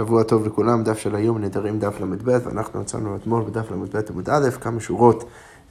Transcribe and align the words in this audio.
שבוע 0.00 0.22
טוב 0.22 0.46
לכולם, 0.46 0.84
דף 0.84 0.98
של 0.98 1.14
היום 1.14 1.38
נדרים 1.38 1.78
דף 1.78 2.00
ל"ב, 2.00 2.38
ואנחנו 2.44 2.80
יצאנו 2.80 3.16
אתמול 3.16 3.42
בדף 3.42 3.70
ל"ב 3.70 3.96
עמוד 4.10 4.30
א', 4.30 4.50
כמה 4.60 4.80
שורות 4.80 5.24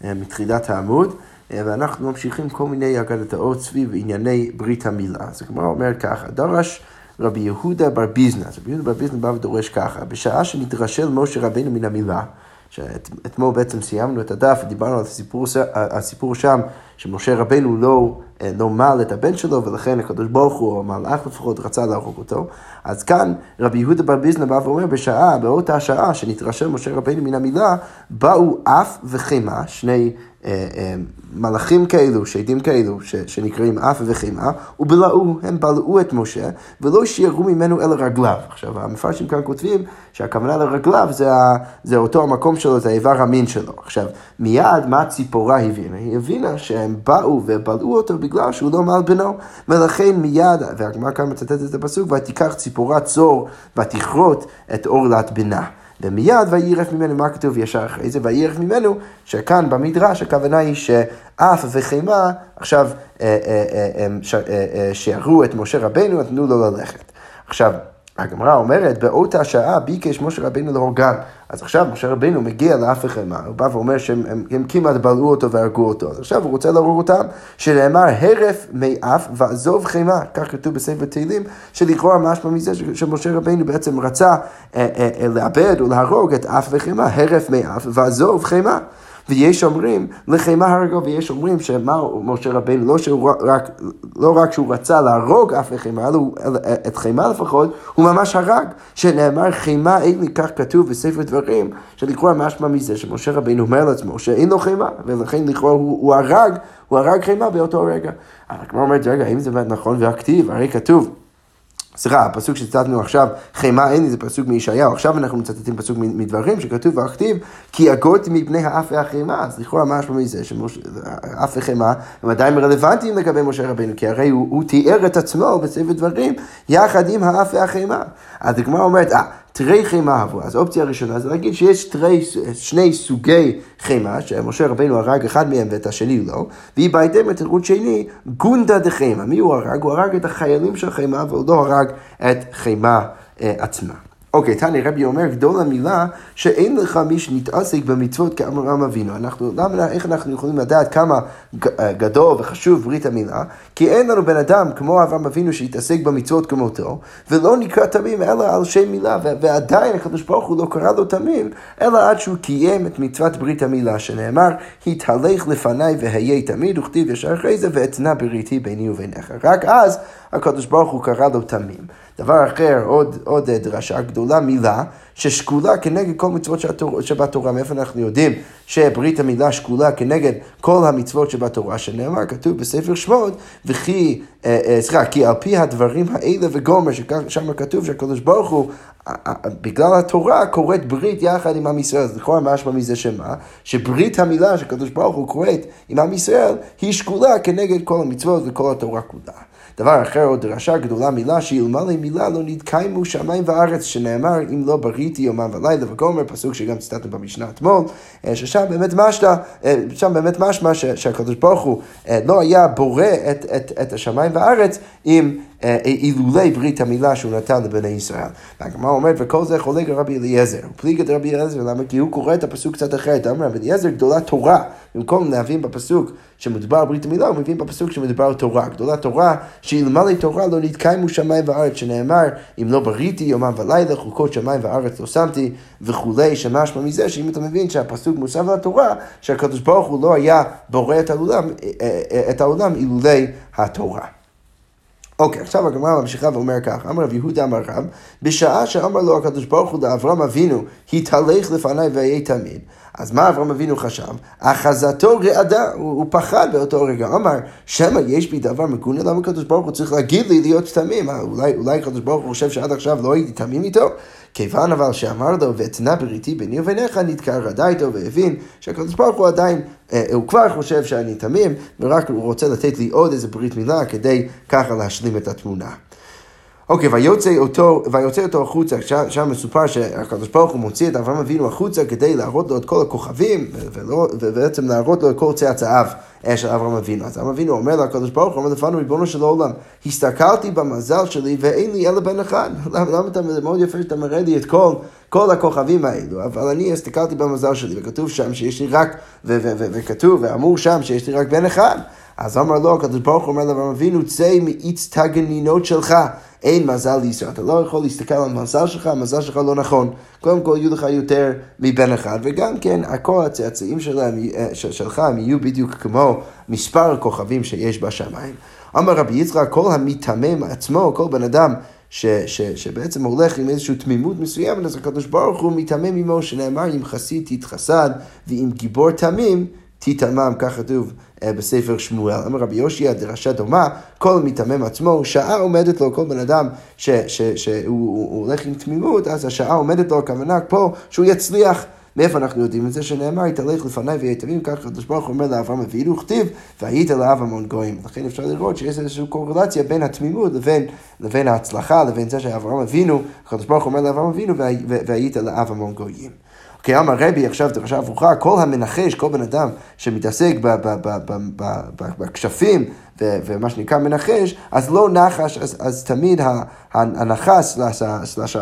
אה, 0.04 0.14
מתחילת 0.14 0.70
העמוד, 0.70 1.16
אה, 1.52 1.62
ואנחנו 1.66 2.12
ממשיכים 2.12 2.50
כל 2.50 2.68
מיני 2.68 3.02
אגדתאות 3.02 3.62
סביב 3.62 3.92
ענייני 3.94 4.52
ברית 4.52 4.86
המילה. 4.86 5.20
אז 5.20 5.42
הגמרא 5.42 5.66
אומרת 5.66 6.02
ככה, 6.02 6.28
דרש 6.28 6.82
רבי 7.20 7.40
יהודה 7.40 7.90
בר 7.90 8.05
ביזנא, 8.05 8.46
רבי 8.58 8.71
יהודה 8.71 8.84
בר 8.84 8.94
ביזנא 8.94 9.20
בא 9.20 9.28
ודורש 9.28 9.70
ככה, 9.70 10.05
בשעה 10.05 10.44
שנתרשל 10.44 11.09
משה 11.09 11.39
רבינו 11.39 11.71
מן 11.71 11.85
המילה, 11.85 12.21
שאתמול 12.69 13.53
בעצם 13.53 13.81
סיימנו 13.81 14.21
את 14.21 14.31
הדף 14.31 14.59
ודיברנו 14.65 14.96
על 14.96 15.01
הסיפור, 15.01 15.46
הסיפור 15.73 16.35
שם, 16.35 16.59
שמשה 16.98 17.36
רבנו 17.36 17.77
לא, 17.77 18.18
אה, 18.41 18.52
לא 18.58 18.70
מעל 18.70 19.02
את 19.02 19.12
הבן 19.12 19.38
שלו, 19.38 19.64
ולכן 19.64 20.00
הקדוש 20.00 20.27
ברוך 20.27 20.59
הוא, 20.59 20.72
או 20.72 20.80
המלאך 20.80 21.27
לפחות, 21.27 21.59
רצה 21.59 21.86
להרוג 21.86 22.18
אותו. 22.18 22.48
אז 22.84 23.04
כאן 23.04 23.34
רבי 23.59 23.77
יהודה 23.80 24.04
בר 24.04 24.16
ביזנא 24.16 24.46
בא 24.46 24.59
ואומר, 24.64 24.86
בשעה, 24.86 25.38
באותה 25.38 25.80
שעה 25.80 26.14
שנתרשם 26.14 26.74
משה 26.74 26.96
רבנו 26.96 27.22
מן 27.22 27.34
המילה, 27.34 27.76
באו 28.10 28.58
אף 28.64 28.98
וחמא, 29.04 29.68
שני 29.68 30.12
אה, 30.46 30.68
אה, 30.78 30.96
מלאכים 31.36 31.86
כאלו, 31.86 32.26
שדים 32.26 32.60
כאלו, 32.60 33.02
ש, 33.02 33.16
שנקראים 33.16 33.77
אף 33.77 34.02
וחמא, 34.05 34.52
ובלעו, 34.80 35.40
הם 35.44 35.60
בלעו 35.60 36.00
את 36.00 36.14
משה, 36.14 36.50
ולא 36.82 37.05
שיערו 37.05 37.44
ממנו 37.44 37.82
אלא 37.82 37.96
רגליו. 38.00 38.38
עכשיו, 38.50 38.80
המפרשים 38.80 39.27
כאן 39.27 39.40
כותבים 39.44 39.84
שהכוונה 40.14 40.58
לרגליו 40.58 41.08
זה, 41.12 41.30
זה 41.84 41.98
אותו 41.98 42.24
המקום 42.24 42.55
שלו, 42.55 42.80
זה 42.80 42.90
האיבר 42.90 43.22
המין 43.22 43.48
שלו. 43.48 43.74
עכשיו, 43.84 44.05
מיד 44.40 44.86
מה 44.88 45.05
ציפורה 45.05 45.62
הבינה? 45.62 45.98
היא 45.98 46.16
הבינה 46.16 46.58
שהם 46.88 46.96
באו 47.04 47.41
ובלעו 47.46 47.96
אותו 47.96 48.18
בגלל 48.18 48.52
שהוא 48.52 48.72
לא 48.72 48.84
מעל 48.84 49.02
בנו, 49.02 49.38
ולכן 49.68 50.16
מיד, 50.16 50.62
והגמרא 50.77 51.12
כאן 51.12 51.32
מצטטת 51.32 51.70
את 51.70 51.73
הפסוק, 51.73 52.12
ותיקח 52.12 52.54
ציפורה 52.54 53.00
צור 53.00 53.48
ותכרות 53.77 54.46
את 54.73 54.86
עורלת 54.86 55.32
בנה. 55.32 55.66
ומיד 56.02 56.48
וירף 56.50 56.94
ממנו, 56.94 57.16
מה 57.16 57.30
כתוב 57.30 57.58
ישר 57.58 57.86
אחרי 57.86 58.10
זה? 58.10 58.20
וירף 58.24 58.60
ממנו, 58.60 58.98
שכאן 59.26 59.70
במדרש 59.70 60.21
הכוונה 60.21 60.58
היא 60.58 60.76
שאף 60.76 61.65
וחמא 61.71 62.30
עכשיו 62.55 62.90
אה, 63.21 63.38
אה, 63.46 64.08
אה, 64.49 64.93
שיערו 64.93 65.43
את 65.43 65.55
משה 65.55 65.77
רבנו, 65.77 66.21
נתנו 66.21 66.47
לו 66.47 66.71
ללכת. 66.71 67.11
עכשיו, 67.47 67.73
הגמרא 68.17 68.55
אומרת, 68.55 69.03
באותה 69.03 69.43
שעה 69.43 69.79
ביקש 69.79 70.21
משה 70.21 70.41
רבינו 70.41 70.73
להורגן. 70.73 71.13
אז 71.49 71.61
עכשיו 71.61 71.85
משה 71.93 72.07
רבינו 72.07 72.41
מגיע 72.41 72.77
לאף 72.77 73.05
אחד 73.05 73.27
מה, 73.27 73.39
הוא 73.45 73.55
בא 73.55 73.67
ואומר 73.71 73.97
שהם 73.97 74.23
הם, 74.27 74.43
הם 74.51 74.65
כמעט 74.69 74.95
בלעו 74.95 75.29
אותו 75.29 75.51
והרגו 75.51 75.87
אותו. 75.87 76.11
אז 76.11 76.19
עכשיו 76.19 76.43
הוא 76.43 76.51
רוצה 76.51 76.71
להרוג 76.71 76.97
אותם, 76.97 77.25
שנאמר 77.57 78.05
הרף 78.19 78.67
מאף 78.73 79.27
ועזוב 79.33 79.85
חימה. 79.85 80.19
כך 80.33 80.51
כתוב 80.51 80.73
בספר 80.73 81.05
תהילים, 81.05 81.43
שלכאורה 81.73 82.17
משמע 82.17 82.51
מזה 82.51 82.71
שמשה 82.93 83.35
רבינו 83.35 83.65
בעצם 83.65 83.99
רצה 83.99 84.29
אה, 84.29 84.37
אה, 84.75 85.09
אה, 85.21 85.27
לאבד 85.27 85.81
או 85.81 85.87
להרוג 85.87 86.33
את 86.33 86.45
אף 86.45 86.67
וחימה, 86.71 87.07
הרף 87.13 87.49
מאף 87.49 87.87
ועזוב 87.93 88.43
חימה. 88.43 88.79
ויש 89.30 89.64
אומרים 89.64 90.08
לחימה 90.28 90.66
הרגו, 90.66 91.03
ויש 91.03 91.30
אומרים 91.30 91.59
שמה 91.59 92.02
משה 92.23 92.52
רבינו, 92.52 92.86
לא, 92.86 92.95
לא 94.16 94.38
רק 94.38 94.52
שהוא 94.52 94.73
רצה 94.73 95.02
להרוג 95.02 95.53
אף 95.53 95.72
לחימה, 95.72 96.08
אלא 96.08 96.20
את 96.88 96.97
חימה 96.97 97.28
לפחות, 97.28 97.73
הוא 97.95 98.05
ממש 98.05 98.36
הרג, 98.36 98.67
שנאמר 98.95 99.52
חימה 99.52 100.02
אין 100.02 100.20
לי, 100.20 100.28
כך 100.28 100.50
כתוב 100.55 100.89
בספר 100.89 101.22
דברים, 101.22 101.70
שלכאורה 101.95 102.33
משמע 102.33 102.67
מזה 102.67 102.98
שמשה 102.98 103.31
רבינו 103.31 103.64
אומר 103.64 103.86
לעצמו 103.86 104.20
שאין 104.20 104.50
לו 104.50 104.59
חימה, 104.59 104.89
ולכן 105.05 105.48
לכאורה 105.48 105.73
הוא, 105.73 106.02
הוא 106.02 106.16
הרג, 106.16 106.53
הוא 106.88 107.00
הרג 107.00 107.23
חימה 107.23 107.50
באותו 107.50 107.81
רגע. 107.81 108.11
הגמרא 108.50 108.83
אומרת, 108.83 109.08
רגע, 109.08 109.25
האם 109.25 109.39
זה 109.39 109.52
באמת 109.52 109.67
נכון 109.67 109.98
והכתיב? 110.00 110.52
הרי 110.52 110.70
כתוב. 110.70 111.27
סליחה, 111.97 112.25
הפסוק 112.25 112.57
שציטטנו 112.57 112.99
עכשיו, 112.99 113.27
חמא 113.53 113.91
אין 113.91 114.03
לי, 114.03 114.09
זה 114.09 114.17
פסוק 114.17 114.47
מישעיהו, 114.47 114.93
עכשיו 114.93 115.17
אנחנו 115.17 115.37
מצטטים 115.37 115.77
פסוק 115.77 115.97
מדברים 115.97 116.59
שכתוב 116.61 116.97
והכתיב, 116.97 117.37
כי 117.71 117.91
הגותי 117.91 118.29
מפני 118.29 118.65
האף 118.65 118.85
והחמא, 118.91 119.33
אז 119.33 119.59
לכאורה 119.59 119.85
מה 119.85 119.99
משמע 119.99 120.15
מזה, 120.15 120.43
שאף 120.43 121.57
וחמא 121.57 121.91
הם 122.23 122.30
עדיין 122.30 122.57
רלוונטיים 122.57 123.17
לגבי 123.17 123.41
משה 123.41 123.69
רבינו, 123.69 123.93
כי 123.97 124.07
הרי 124.07 124.30
הוא, 124.30 124.47
הוא 124.49 124.63
תיאר 124.63 125.05
את 125.05 125.17
עצמו 125.17 125.59
בספר 125.59 125.91
דברים 125.93 126.33
יחד 126.69 127.09
עם 127.09 127.23
האף 127.23 127.53
והחמא. 127.53 127.99
אז 128.41 128.59
הגמרא 128.59 128.84
אומרת, 128.84 129.12
אה, 129.12 129.22
תרי 129.57 129.85
חימה 129.85 130.22
עברו. 130.22 130.41
אז 130.41 130.56
האופציה 130.56 130.84
הראשונה 130.84 131.19
זה 131.19 131.29
להגיד 131.29 131.53
שיש 131.53 131.84
תרי, 131.84 132.25
שני 132.53 132.94
סוגי 132.94 133.59
חימה, 133.79 134.22
שמשה 134.22 134.68
רבינו 134.68 134.97
הרג 134.97 135.25
אחד 135.25 135.50
מהם 135.50 135.68
ואת 135.72 135.85
השני 135.85 136.25
לא, 136.25 136.45
והיא 136.78 136.94
בהתאם 136.94 137.29
לתירוץ 137.29 137.66
שני, 137.66 138.07
גונדה 138.25 138.79
דחימה. 138.79 139.25
מי 139.25 139.40
הוא 139.40 139.56
הרג? 139.56 139.84
הוא 139.84 139.91
הרג 139.91 140.16
את 140.16 140.25
החיילים 140.25 140.75
של 140.75 140.91
חימה, 140.91 141.23
והוא 141.29 141.44
לא 141.47 141.53
הרג 141.53 141.88
את 142.22 142.38
חימה 142.53 143.06
אה, 143.41 143.53
עצמה. 143.57 144.06
אוקיי, 144.38 144.56
תני 144.56 144.81
רבי 144.81 145.06
אומר, 145.06 145.28
גדול 145.28 145.62
המילה 145.62 146.06
שאין 146.36 146.78
לך 146.78 147.00
מי 147.09 147.20
שנתעסק 147.20 147.84
במצוות 147.86 148.34
כאמרם 148.34 148.84
אבינו. 148.84 149.16
אנחנו, 149.16 149.52
למה, 149.56 149.88
איך 149.88 150.06
אנחנו 150.06 150.34
יכולים 150.34 150.58
לדעת 150.58 150.94
כמה 150.94 151.20
אה, 151.80 151.94
גדול 151.94 152.36
וחשוב 152.40 152.84
ברית 152.84 153.06
המילה? 153.06 153.44
כי 153.75 153.90
אין 153.90 154.08
לנו 154.08 154.25
בן 154.25 154.38
אדם 154.38 154.68
כמו 154.75 155.03
אברהם 155.03 155.25
אבינו 155.25 155.53
שהתעסק 155.53 156.00
במצוות 156.03 156.46
כמותו, 156.46 157.00
ולא 157.31 157.58
נקרא 157.58 157.86
תמים 157.86 158.24
אלא 158.24 158.56
על 158.56 158.64
שם 158.64 158.92
מילה, 158.92 159.18
ועדיין 159.42 159.96
הקדוש 159.96 160.22
ברוך 160.22 160.48
הוא 160.48 160.58
לא 160.58 160.68
קרא 160.72 160.92
לו 160.92 161.06
תמים, 161.06 161.50
אלא 161.81 162.09
עד 162.09 162.19
שהוא 162.19 162.38
קיים 162.42 162.88
את 162.88 163.00
מצוות 163.00 163.38
ברית 163.38 163.64
המילה, 163.64 164.00
שנאמר, 164.00 164.50
התהלך 164.88 165.48
לפניי 165.48 165.96
והיה 166.00 166.42
תמיד, 166.42 166.78
וכתיב 166.78 167.09
ישר 167.09 167.34
אחרי 167.34 167.58
זה, 167.58 167.69
ואתנה 167.74 168.14
בריתי 168.14 168.59
ביני 168.59 168.90
וביניך. 168.90 169.34
רק 169.44 169.66
אז 169.66 170.00
הקדוש 170.34 170.66
ברוך 170.66 170.92
הוא 170.92 171.04
קרא 171.04 171.28
לו 171.34 171.42
תמים. 171.42 171.88
דבר 172.20 172.48
אחר, 172.48 172.84
עוד, 172.86 173.18
עוד 173.24 173.52
דרשה 173.52 174.02
גדולה, 174.02 174.40
מילה 174.40 174.84
ששקולה 175.18 175.78
כנגד 175.78 176.18
כל 176.18 176.30
מצוות 176.30 176.60
שבתורה. 177.02 177.52
מאיפה 177.52 177.74
אנחנו 177.74 178.02
יודעים 178.02 178.34
שברית 178.66 179.20
המילה 179.20 179.52
שקולה 179.52 179.92
כנגד 179.92 180.34
כל 180.62 180.84
המצוות 180.88 181.32
שבתורה, 181.32 181.78
שנאמר, 181.78 182.26
כתוב 182.26 182.58
בספר 182.58 182.96
שמות, 182.96 183.38
וכי, 183.66 184.22
אה, 184.46 184.60
אה, 184.66 184.82
סליחה, 184.82 185.06
כי 185.06 185.26
על 185.26 185.34
פי 185.40 185.58
הדברים 185.58 186.06
האלה 186.12 186.48
וגומר, 186.52 186.92
ששם 186.92 187.54
כתוב 187.54 187.86
שהקדוש 187.86 188.20
ברוך 188.20 188.50
הוא 188.50 188.72
בגלל 189.62 189.94
התורה 190.00 190.46
קוראת 190.46 190.88
ברית 190.88 191.22
יחד 191.22 191.56
עם 191.56 191.68
עם 191.68 191.80
ישראל, 191.80 192.04
אז 192.04 192.18
לכאורה 192.18 192.40
משמע 192.40 192.72
מזה 192.72 192.96
שמה? 192.96 193.36
שברית 193.64 194.20
המילה 194.20 194.58
שקדוש 194.58 194.90
ברוך 194.90 195.16
הוא 195.16 195.28
קוראת 195.28 195.66
עם 195.90 196.00
עם 196.00 196.14
ישראל, 196.14 196.56
היא 196.82 196.94
שקולה 196.94 197.40
כנגד 197.40 197.84
כל 197.84 198.02
המצוות 198.02 198.44
וכל 198.46 198.72
התורה 198.72 199.02
כולה. 199.02 199.38
דבר 199.78 200.02
אחר, 200.02 200.26
עוד 200.26 200.42
דרשה 200.42 200.78
גדולה 200.78 201.12
מילה, 201.12 201.42
שאלמלא 201.42 201.94
מילה 202.02 202.30
לא 202.30 202.40
נתקיימו 202.46 203.06
שמיים 203.06 203.44
וארץ, 203.46 203.84
שנאמר 203.84 204.42
אם 204.42 204.64
לא 204.66 204.78
בריתי 205.07 205.22
יומם 205.22 205.50
ולילה 205.53 205.91
וגומר, 205.91 206.23
פסוק 206.28 206.53
שגם 206.53 206.78
ציטטנו 206.78 207.12
במשנה 207.12 207.50
אתמול, 207.50 207.84
אה, 208.25 208.35
ששם 208.35 208.63
באמת 208.69 208.94
משמע, 208.94 209.35
אה, 209.66 209.75
שם 209.95 210.13
באמת 210.13 210.40
משמע 210.40 210.73
שהקדוש 210.73 211.35
ברוך 211.35 211.62
הוא 211.62 211.81
אה, 212.09 212.19
לא 212.25 212.40
היה 212.41 212.68
בורא 212.68 213.03
את, 213.31 213.45
את, 213.56 213.72
את 213.81 213.94
השמיים 213.94 214.31
וארץ 214.35 214.79
אם 215.06 215.38
אילולי 215.85 216.51
ברית 216.51 216.81
המילה 216.81 217.16
שהוא 217.16 217.31
נתן 217.31 217.63
לבני 217.63 217.88
ישראל. 217.88 218.29
והגמרא 218.62 218.91
אומרת, 218.91 219.16
וכל 219.18 219.45
זה 219.45 219.59
חולק 219.59 219.90
רבי 219.90 220.18
אליעזר. 220.18 220.59
הוא 220.63 220.72
פליג 220.75 221.01
את 221.01 221.09
רבי 221.09 221.35
אליעזר, 221.35 221.63
למה? 221.63 221.84
כי 221.90 221.97
הוא 221.97 222.12
קורא 222.12 222.34
את 222.34 222.44
הפסוק 222.44 222.73
קצת 222.73 222.94
אחרת. 222.94 223.28
אמר 223.28 223.45
רבי 223.45 223.59
אליעזר 223.59 223.90
גדולה 223.90 224.19
תורה. 224.19 224.63
במקום 224.95 225.31
להבין 225.31 225.62
בפסוק 225.62 226.12
שמדובר 226.38 226.85
ברית 226.85 227.06
המילה, 227.06 227.28
הוא 227.28 227.35
מבין 227.35 227.57
בפסוק 227.57 227.91
שמדובר 227.91 228.34
תורה. 228.34 228.68
גדולה 228.69 228.97
תורה, 228.97 229.35
שאלמלא 229.62 230.13
תורה 230.13 230.47
לא 230.47 230.59
נתקיימו 230.59 231.09
שמיים 231.09 231.44
וארץ, 231.47 231.74
שנאמר, 231.75 232.28
אם 232.62 232.68
לא 232.72 232.79
בריתי 232.79 233.24
יומם 233.24 233.53
ולילה, 233.57 233.95
חוקות 233.95 234.34
שמיים 234.34 234.59
וארץ 234.63 235.00
לא 235.00 235.06
שמתי, 235.06 235.51
וכולי, 235.81 236.35
שמשמע 236.35 236.81
מזה, 236.81 237.09
שאם 237.09 237.29
אתה 237.29 237.39
מבין 237.39 237.69
שהפסוק 237.69 238.18
מוסף 238.18 238.44
לתורה, 238.56 238.95
שהקדוש 239.22 239.59
ברוך 239.59 239.88
הוא 239.88 240.01
לא 240.01 240.13
היה 240.13 240.44
בורא 240.69 241.00
את 241.00 241.09
העולם, 241.09 241.50
את 242.29 242.41
העולם 242.41 242.75
אילולי 242.75 243.28
התורה. 243.57 244.17
אוקיי, 245.20 245.42
עכשיו 245.42 245.68
הגמרא 245.68 246.02
ממשיכה 246.02 246.30
ואומר 246.34 246.60
כך, 246.64 246.86
אמר 246.90 247.04
רב 247.04 247.14
יהודה 247.14 247.44
אמר 247.44 247.62
רב, 247.68 247.86
בשעה 248.22 248.66
שאמר 248.66 249.02
לו 249.02 249.18
הקדוש 249.18 249.46
ברוך 249.46 249.72
הוא 249.72 249.82
לאברהם 249.82 250.22
אבינו, 250.22 250.64
התהלך 250.94 251.52
לפניי 251.52 251.90
ואהיה 251.94 252.22
תמיד. 252.22 252.60
אז 252.98 253.12
מה 253.12 253.30
אברהם 253.30 253.52
אבינו 253.52 253.75
חשב? 253.75 254.04
אחזתו 254.40 255.19
רעדה, 255.19 255.72
הוא, 255.74 255.92
הוא 255.92 256.06
פחד 256.10 256.48
באותו 256.54 256.84
רגע, 256.84 257.08
אמר, 257.08 257.38
שמא 257.66 258.00
יש 258.08 258.31
בי 258.31 258.40
דבר 258.40 258.66
מגונה, 258.66 259.04
למה 259.04 259.19
הקדוש 259.19 259.44
ברוך 259.44 259.66
הוא 259.66 259.74
צריך 259.74 259.94
להגיד 259.94 260.28
לי 260.28 260.42
להיות 260.42 260.66
תמים? 260.74 261.10
אולי, 261.10 261.56
אולי 261.56 261.80
הקדוש 261.80 262.02
ברוך 262.02 262.24
הוא 262.24 262.30
חושב 262.30 262.50
שעד 262.50 262.72
עכשיו 262.72 263.00
לא 263.04 263.13
הייתי 263.13 263.31
תמים 263.31 263.63
איתו? 263.63 263.90
כיוון 264.38 264.72
אבל 264.72 264.94
שאמר 264.94 265.31
לו, 265.31 265.57
ואתנה 265.57 265.95
בריתי 265.95 266.36
ביני 266.36 266.60
וביניך, 266.60 266.98
נתקע 266.98 267.38
רדה 267.38 267.68
איתו 267.68 267.94
והבין 267.94 268.36
שהקדוש 268.60 268.95
ברוך 268.95 269.18
הוא 269.18 269.28
עדיין, 269.28 269.62
אה, 269.94 270.04
הוא 270.13 270.28
כבר 270.28 270.50
חושב 270.56 270.84
שאני 270.84 271.16
תמים, 271.16 271.54
ורק 271.80 272.10
הוא 272.10 272.22
רוצה 272.24 272.48
לתת 272.48 272.80
לי 272.80 272.89
עוד 272.89 273.12
איזה 273.12 273.28
ברית 273.28 273.56
מילה 273.57 273.86
כדי 273.86 274.28
ככה 274.50 274.75
להשלים 274.75 275.18
את 275.18 275.28
התמונה. 275.28 275.69
אוקיי, 276.69 276.90
ויוצא 276.90 277.38
אותו, 277.38 277.84
ויוצא 277.92 278.24
אותו 278.24 278.42
החוצה, 278.42 278.81
שם, 278.81 279.04
שם 279.10 279.30
מסופר 279.30 279.68
שהקדוש 279.68 280.28
ברוך 280.28 280.52
הוא 280.52 280.60
מוציא 280.60 280.88
את 280.88 280.96
אברהם 280.96 281.18
אבינו 281.18 281.48
החוצה 281.48 281.86
כדי 281.86 282.16
להראות 282.16 282.50
לו 282.50 282.58
את 282.58 282.66
כל 282.66 282.81
הכוכבים, 282.81 283.48
ולא, 283.74 284.08
ובעצם 284.19 284.68
להראות 284.68 285.04
לו 285.04 285.10
את 285.10 285.16
כל 285.18 285.34
צאצאיו 285.34 285.86
של 286.36 286.48
אברהם 286.48 286.74
אבינו. 286.74 287.06
אז 287.06 287.18
אברהם 287.18 287.30
אבינו 287.30 287.54
אומר 287.54 287.75
לקדוש 287.75 288.10
ברוך 288.10 288.34
הוא, 288.34 288.44
אומר 288.44 288.54
לפנינו 288.54 288.78
ריבונו 288.78 289.08
של 289.08 289.22
העולם, 289.22 289.52
הסתכלתי 289.86 290.52
במזל 290.52 291.06
שלי 291.06 291.38
ואין 291.40 291.72
לי 291.72 291.90
אלא 291.90 292.00
בן 292.00 292.19
אחד. 292.19 292.50
למה, 292.74 292.92
למה 292.92 293.08
אתה, 293.08 293.22
מאוד 293.44 293.60
יפה 293.60 293.78
שאתה 293.78 293.96
מראה 293.96 294.22
לי 294.22 294.38
את 294.38 294.46
כל, 294.46 294.74
כל 295.10 295.31
הכוכבים 295.31 295.86
האלו, 295.86 296.24
אבל 296.24 296.48
אני 296.48 296.74
הסתכלתי 296.74 297.16
במזל 297.16 297.54
שלי, 297.54 297.75
וכתוב 297.80 298.10
שם 298.10 298.34
שיש 298.34 298.62
לי 298.62 298.68
רק, 298.68 298.98
וכתוב, 299.25 300.20
ואמור 300.24 300.58
שם 300.58 300.80
שיש 300.81 301.08
לי 301.08 301.13
רק 301.13 301.28
בן 301.28 301.46
אחד. 301.46 301.78
אז 302.18 302.38
אמר 302.38 302.60
לו, 302.60 302.75
הקדוש 302.75 303.00
ברוך 303.00 303.24
הוא 303.24 303.31
אומר 303.31 303.46
לאברהם 303.46 303.70
אבינו, 303.70 304.06
צא 304.06 304.38
מאיץ 304.42 304.90
תגנינות 304.92 305.66
שלך, 305.66 305.96
אין 306.44 306.68
מזל 306.68 306.98
לישראל. 306.98 307.31
אתה 307.31 307.42
לא 307.42 307.63
יכול 307.68 307.84
להסתכל 307.84 308.13
על 308.13 308.24
המזל 308.24 308.68
שלך, 308.68 308.88
המזל 308.88 309.22
שלך 309.22 309.38
לא 309.38 309.56
נכון. 309.56 309.94
קודם 310.22 310.42
כל 310.42 310.57
יהיו 310.60 310.74
לך 310.74 310.86
יותר 310.89 311.34
מבן 311.60 311.94
אחד, 311.94 312.19
וגם 312.24 312.60
כן, 312.60 312.81
כל 313.01 313.25
הצאצאים 313.25 313.78
אה, 314.36 314.48
שלך 314.54 315.00
הם 315.00 315.18
יהיו 315.18 315.39
בדיוק 315.39 315.74
כמו 315.74 316.19
מספר 316.50 316.92
הכוכבים 316.92 317.44
שיש 317.44 317.84
בשמיים. 317.84 318.34
אמר 318.78 318.94
רבי 318.94 319.16
יצחק, 319.16 319.48
כל 319.50 319.72
המתמם 319.74 320.44
עצמו, 320.44 320.94
כל 320.95 321.07
בן 321.12 321.24
אדם 321.24 321.54
ש, 321.89 322.06
ש, 322.06 322.42
שבעצם 322.42 323.04
הולך 323.04 323.38
עם 323.38 323.50
איזושהי 323.50 323.75
תמימות 323.75 324.19
מסוימת, 324.19 324.66
אז 324.66 324.75
הקדוש 324.75 325.06
ברוך 325.06 325.42
הוא 325.42 325.54
מתמם 325.56 325.95
עמו, 325.98 326.22
שנאמר, 326.22 326.75
אם 326.75 326.86
חסיד 326.86 327.24
תתחסד, 327.25 327.89
ואם 328.28 328.50
גיבור 328.54 328.92
תמים 328.92 329.48
תתמם, 329.79 330.33
כך 330.39 330.56
כתוב 330.56 330.94
אה, 331.24 331.33
בספר 331.33 331.77
שמואל. 331.77 332.15
אמר 332.25 332.39
רבי 332.39 332.56
יושע, 332.56 332.94
דרשה 332.94 333.31
דומה, 333.31 333.68
כל 333.97 334.21
מיתמם 334.21 334.63
עצמו, 334.63 335.06
שעה 335.06 335.35
עומדת 335.35 335.81
לו, 335.81 335.94
כל 335.94 336.06
בן 336.06 336.19
אדם 336.19 336.47
שהוא 336.77 338.24
הולך 338.24 338.45
עם 338.45 338.53
תמימות, 338.53 339.07
אז 339.07 339.25
השעה 339.25 339.56
עומדת 339.56 339.91
לו, 339.91 340.00
הכוונה 340.00 340.39
פה 340.39 340.74
שהוא 340.89 341.06
יצליח. 341.06 341.65
מאיפה 341.97 342.18
אנחנו 342.18 342.41
יודעים 342.41 342.68
את 342.68 342.74
זה? 342.74 342.83
שנאמר, 342.83 343.24
התהלך 343.24 343.65
לפניי 343.65 343.97
ויתמים, 343.97 344.41
כך 344.41 344.53
הקדוש 344.53 344.85
ברוך 344.85 345.06
הוא 345.06 345.13
אומר 345.13 345.27
לאברהם 345.27 345.59
אבינו, 345.59 345.97
כתיב, 345.97 346.27
והיית 346.62 346.89
לאב 346.89 347.21
המון 347.21 347.45
גויים. 347.45 347.77
לכן 347.85 348.06
אפשר 348.06 348.25
לראות 348.25 348.57
שיש 348.57 348.79
איזושהי 348.79 349.07
קורלציה 349.07 349.63
בין 349.63 349.83
התמימות 349.83 350.33
לבין, 350.33 350.68
לבין 351.00 351.27
ההצלחה, 351.27 351.83
לבין 351.83 352.09
זה 352.09 352.19
שאברהם 352.19 352.57
אבינו, 352.57 353.01
הקדוש 353.25 353.45
ברוך 353.45 353.63
הוא 353.63 353.74
אומר 353.74 353.81
לאברהם 353.81 354.09
אבינו, 354.09 354.33
והיית 354.68 355.18
לאב 355.18 355.51
המון 355.51 355.74
גויים. 355.74 356.12
כי 356.68 356.78
אמר 356.78 356.96
רבי 357.00 357.25
עכשיו 357.25 357.50
דרשה 357.54 357.80
הפוכה, 357.80 358.16
כל 358.16 358.40
המנחש, 358.42 358.96
כל 358.96 359.10
בן 359.10 359.22
אדם 359.22 359.50
שמתעסק 359.78 360.36
בכשפים 361.98 362.66
ומה 363.02 363.50
שנקרא 363.50 363.78
מנחש, 363.78 364.36
אז 364.52 364.69
לא 364.69 364.90
נחש, 364.90 365.38
אז, 365.38 365.58
אז 365.60 365.84
תמיד 365.84 366.22
הנחש, 366.74 367.58
סלש 368.04 368.38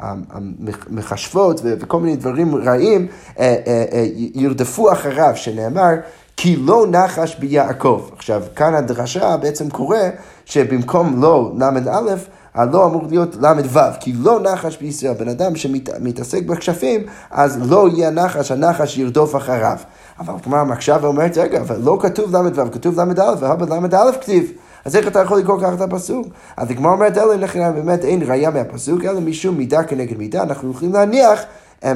המכשפות 0.00 1.60
וכל 1.64 2.00
מיני 2.00 2.16
דברים 2.16 2.54
רעים 2.54 3.06
אה, 3.38 3.56
אה, 3.66 3.84
אה, 3.92 4.06
ירדפו 4.14 4.92
אחריו, 4.92 5.32
שנאמר 5.34 5.92
כי 6.36 6.56
לא 6.56 6.86
נחש 6.90 7.36
ביעקב. 7.38 8.08
עכשיו, 8.16 8.42
כאן 8.56 8.74
הדרשה 8.74 9.36
בעצם 9.36 9.70
קורא 9.70 9.98
שבמקום 10.44 11.22
לא 11.22 11.52
ל"א, 11.58 12.14
הלא 12.54 12.86
אמור 12.86 13.02
להיות 13.10 13.36
ל"ו, 13.36 13.80
כי 14.00 14.12
לא 14.12 14.40
נחש 14.40 14.76
בישראל. 14.76 15.14
בן 15.14 15.28
אדם 15.28 15.56
שמתעסק 15.56 16.42
בכשפים, 16.42 17.00
אז 17.30 17.70
לא 17.70 17.88
יהיה 17.88 18.10
נחש, 18.10 18.50
הנחש 18.52 18.98
ירדוף 18.98 19.36
אחריו. 19.36 19.76
אבל 20.18 20.34
כלומר, 20.42 20.64
מקשה 20.64 20.96
ואומרת, 21.00 21.38
רגע, 21.38 21.60
אבל 21.60 21.76
לא 21.80 21.98
כתוב 22.00 22.36
ל"ו, 22.36 22.72
כתוב 22.72 23.00
ל"א, 23.00 23.34
והבה 23.40 23.76
ל"א 23.76 24.12
כתיב. 24.20 24.52
אז 24.84 24.96
איך 24.96 25.06
אתה 25.06 25.20
יכול 25.20 25.38
לקרוא 25.38 25.60
ככה 25.60 25.74
את 25.74 25.80
הפסוק? 25.80 26.26
אז 26.56 26.70
הגמרא 26.70 26.92
אומרת, 26.92 27.18
אלא 27.18 27.36
נכנע, 27.36 27.70
באמת 27.70 28.04
אין 28.04 28.22
ראייה 28.22 28.50
מהפסוק, 28.50 29.04
אלא 29.04 29.20
משום 29.20 29.56
מידה 29.56 29.82
כנגד 29.82 30.18
מידה, 30.18 30.42
אנחנו 30.42 30.70
יכולים 30.70 30.94
להניח 30.94 31.40
אה, 31.84 31.92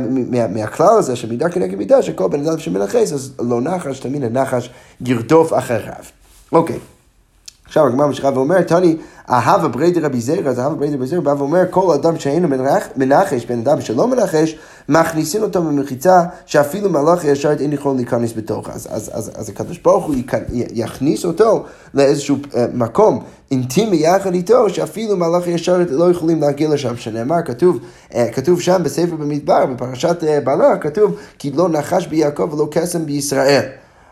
מהכלל 0.55 0.99
הזה 0.99 1.17
של 1.17 1.29
מידה 1.29 1.49
כנגד 1.49 1.79
מידה, 1.79 2.03
שכל 2.03 2.29
בן 2.29 2.47
אדם 2.47 2.59
שמנכס, 2.59 3.13
אז 3.13 3.33
לא 3.41 3.61
נחש, 3.61 4.01
תמיד 4.01 4.25
הנחש 4.25 4.71
ירדוף 5.01 5.53
אחריו. 5.53 6.05
אוקיי. 6.53 6.79
עכשיו 7.69 7.87
הגמרא 7.87 8.07
ממשיכה 8.07 8.31
ואומרת, 8.35 8.67
תני, 8.67 8.97
אהבה 9.31 9.69
בריה 9.69 10.01
דרבי 10.01 10.21
זירא, 10.21 10.51
אז 10.51 10.59
אהבה 10.59 10.75
בריה 10.75 10.97
דרבי 10.97 11.07
זירא 11.07 11.21
בא 11.21 11.35
ואומר, 11.39 11.63
כל 11.71 11.95
אדם 11.95 12.19
שאינו 12.19 12.49
מנחש, 12.97 13.45
בן 13.45 13.59
אדם 13.59 13.81
שלא 13.81 14.09
מנחש, 14.09 14.59
מכניסים 14.89 15.43
אותו 15.43 15.63
במחיצה, 15.63 16.23
שאפילו 16.47 16.91
מלאך 16.91 17.25
השרת 17.25 17.53
אין 17.53 17.73
יכול 17.73 17.97
להיכנס 17.97 18.33
בתוך. 18.37 18.71
אז, 18.71 18.89
אז, 18.91 19.11
אז, 19.15 19.31
אז 19.35 19.49
הקדוש 19.49 19.79
ברוך 19.79 20.05
הוא 20.05 20.15
יכניס 20.53 21.25
אותו 21.25 21.65
לאיזשהו 21.95 22.37
uh, 22.37 22.57
מקום 22.75 23.25
אינטימי 23.51 23.97
יחד 23.97 24.35
איתו, 24.35 24.71
שאפילו 24.71 25.17
מלאכי 25.17 25.47
השרת 25.47 25.79
לא 25.91 26.11
יכולים 26.11 26.41
להגיע 26.41 26.69
לשם, 26.69 26.97
שנאמר, 26.97 27.43
כתוב, 27.45 27.79
uh, 28.11 28.15
כתוב 28.33 28.61
שם 28.61 28.81
בספר 28.85 29.17
במדבר, 29.17 29.67
בפרשת 29.67 30.23
uh, 30.23 30.45
בלק, 30.45 30.83
כתוב, 30.83 31.17
כי 31.39 31.51
לא 31.51 31.69
נחש 31.69 32.07
ביעקב 32.07 32.53
ולא 32.53 32.69
קסם 32.71 33.07
בישראל. 33.07 33.63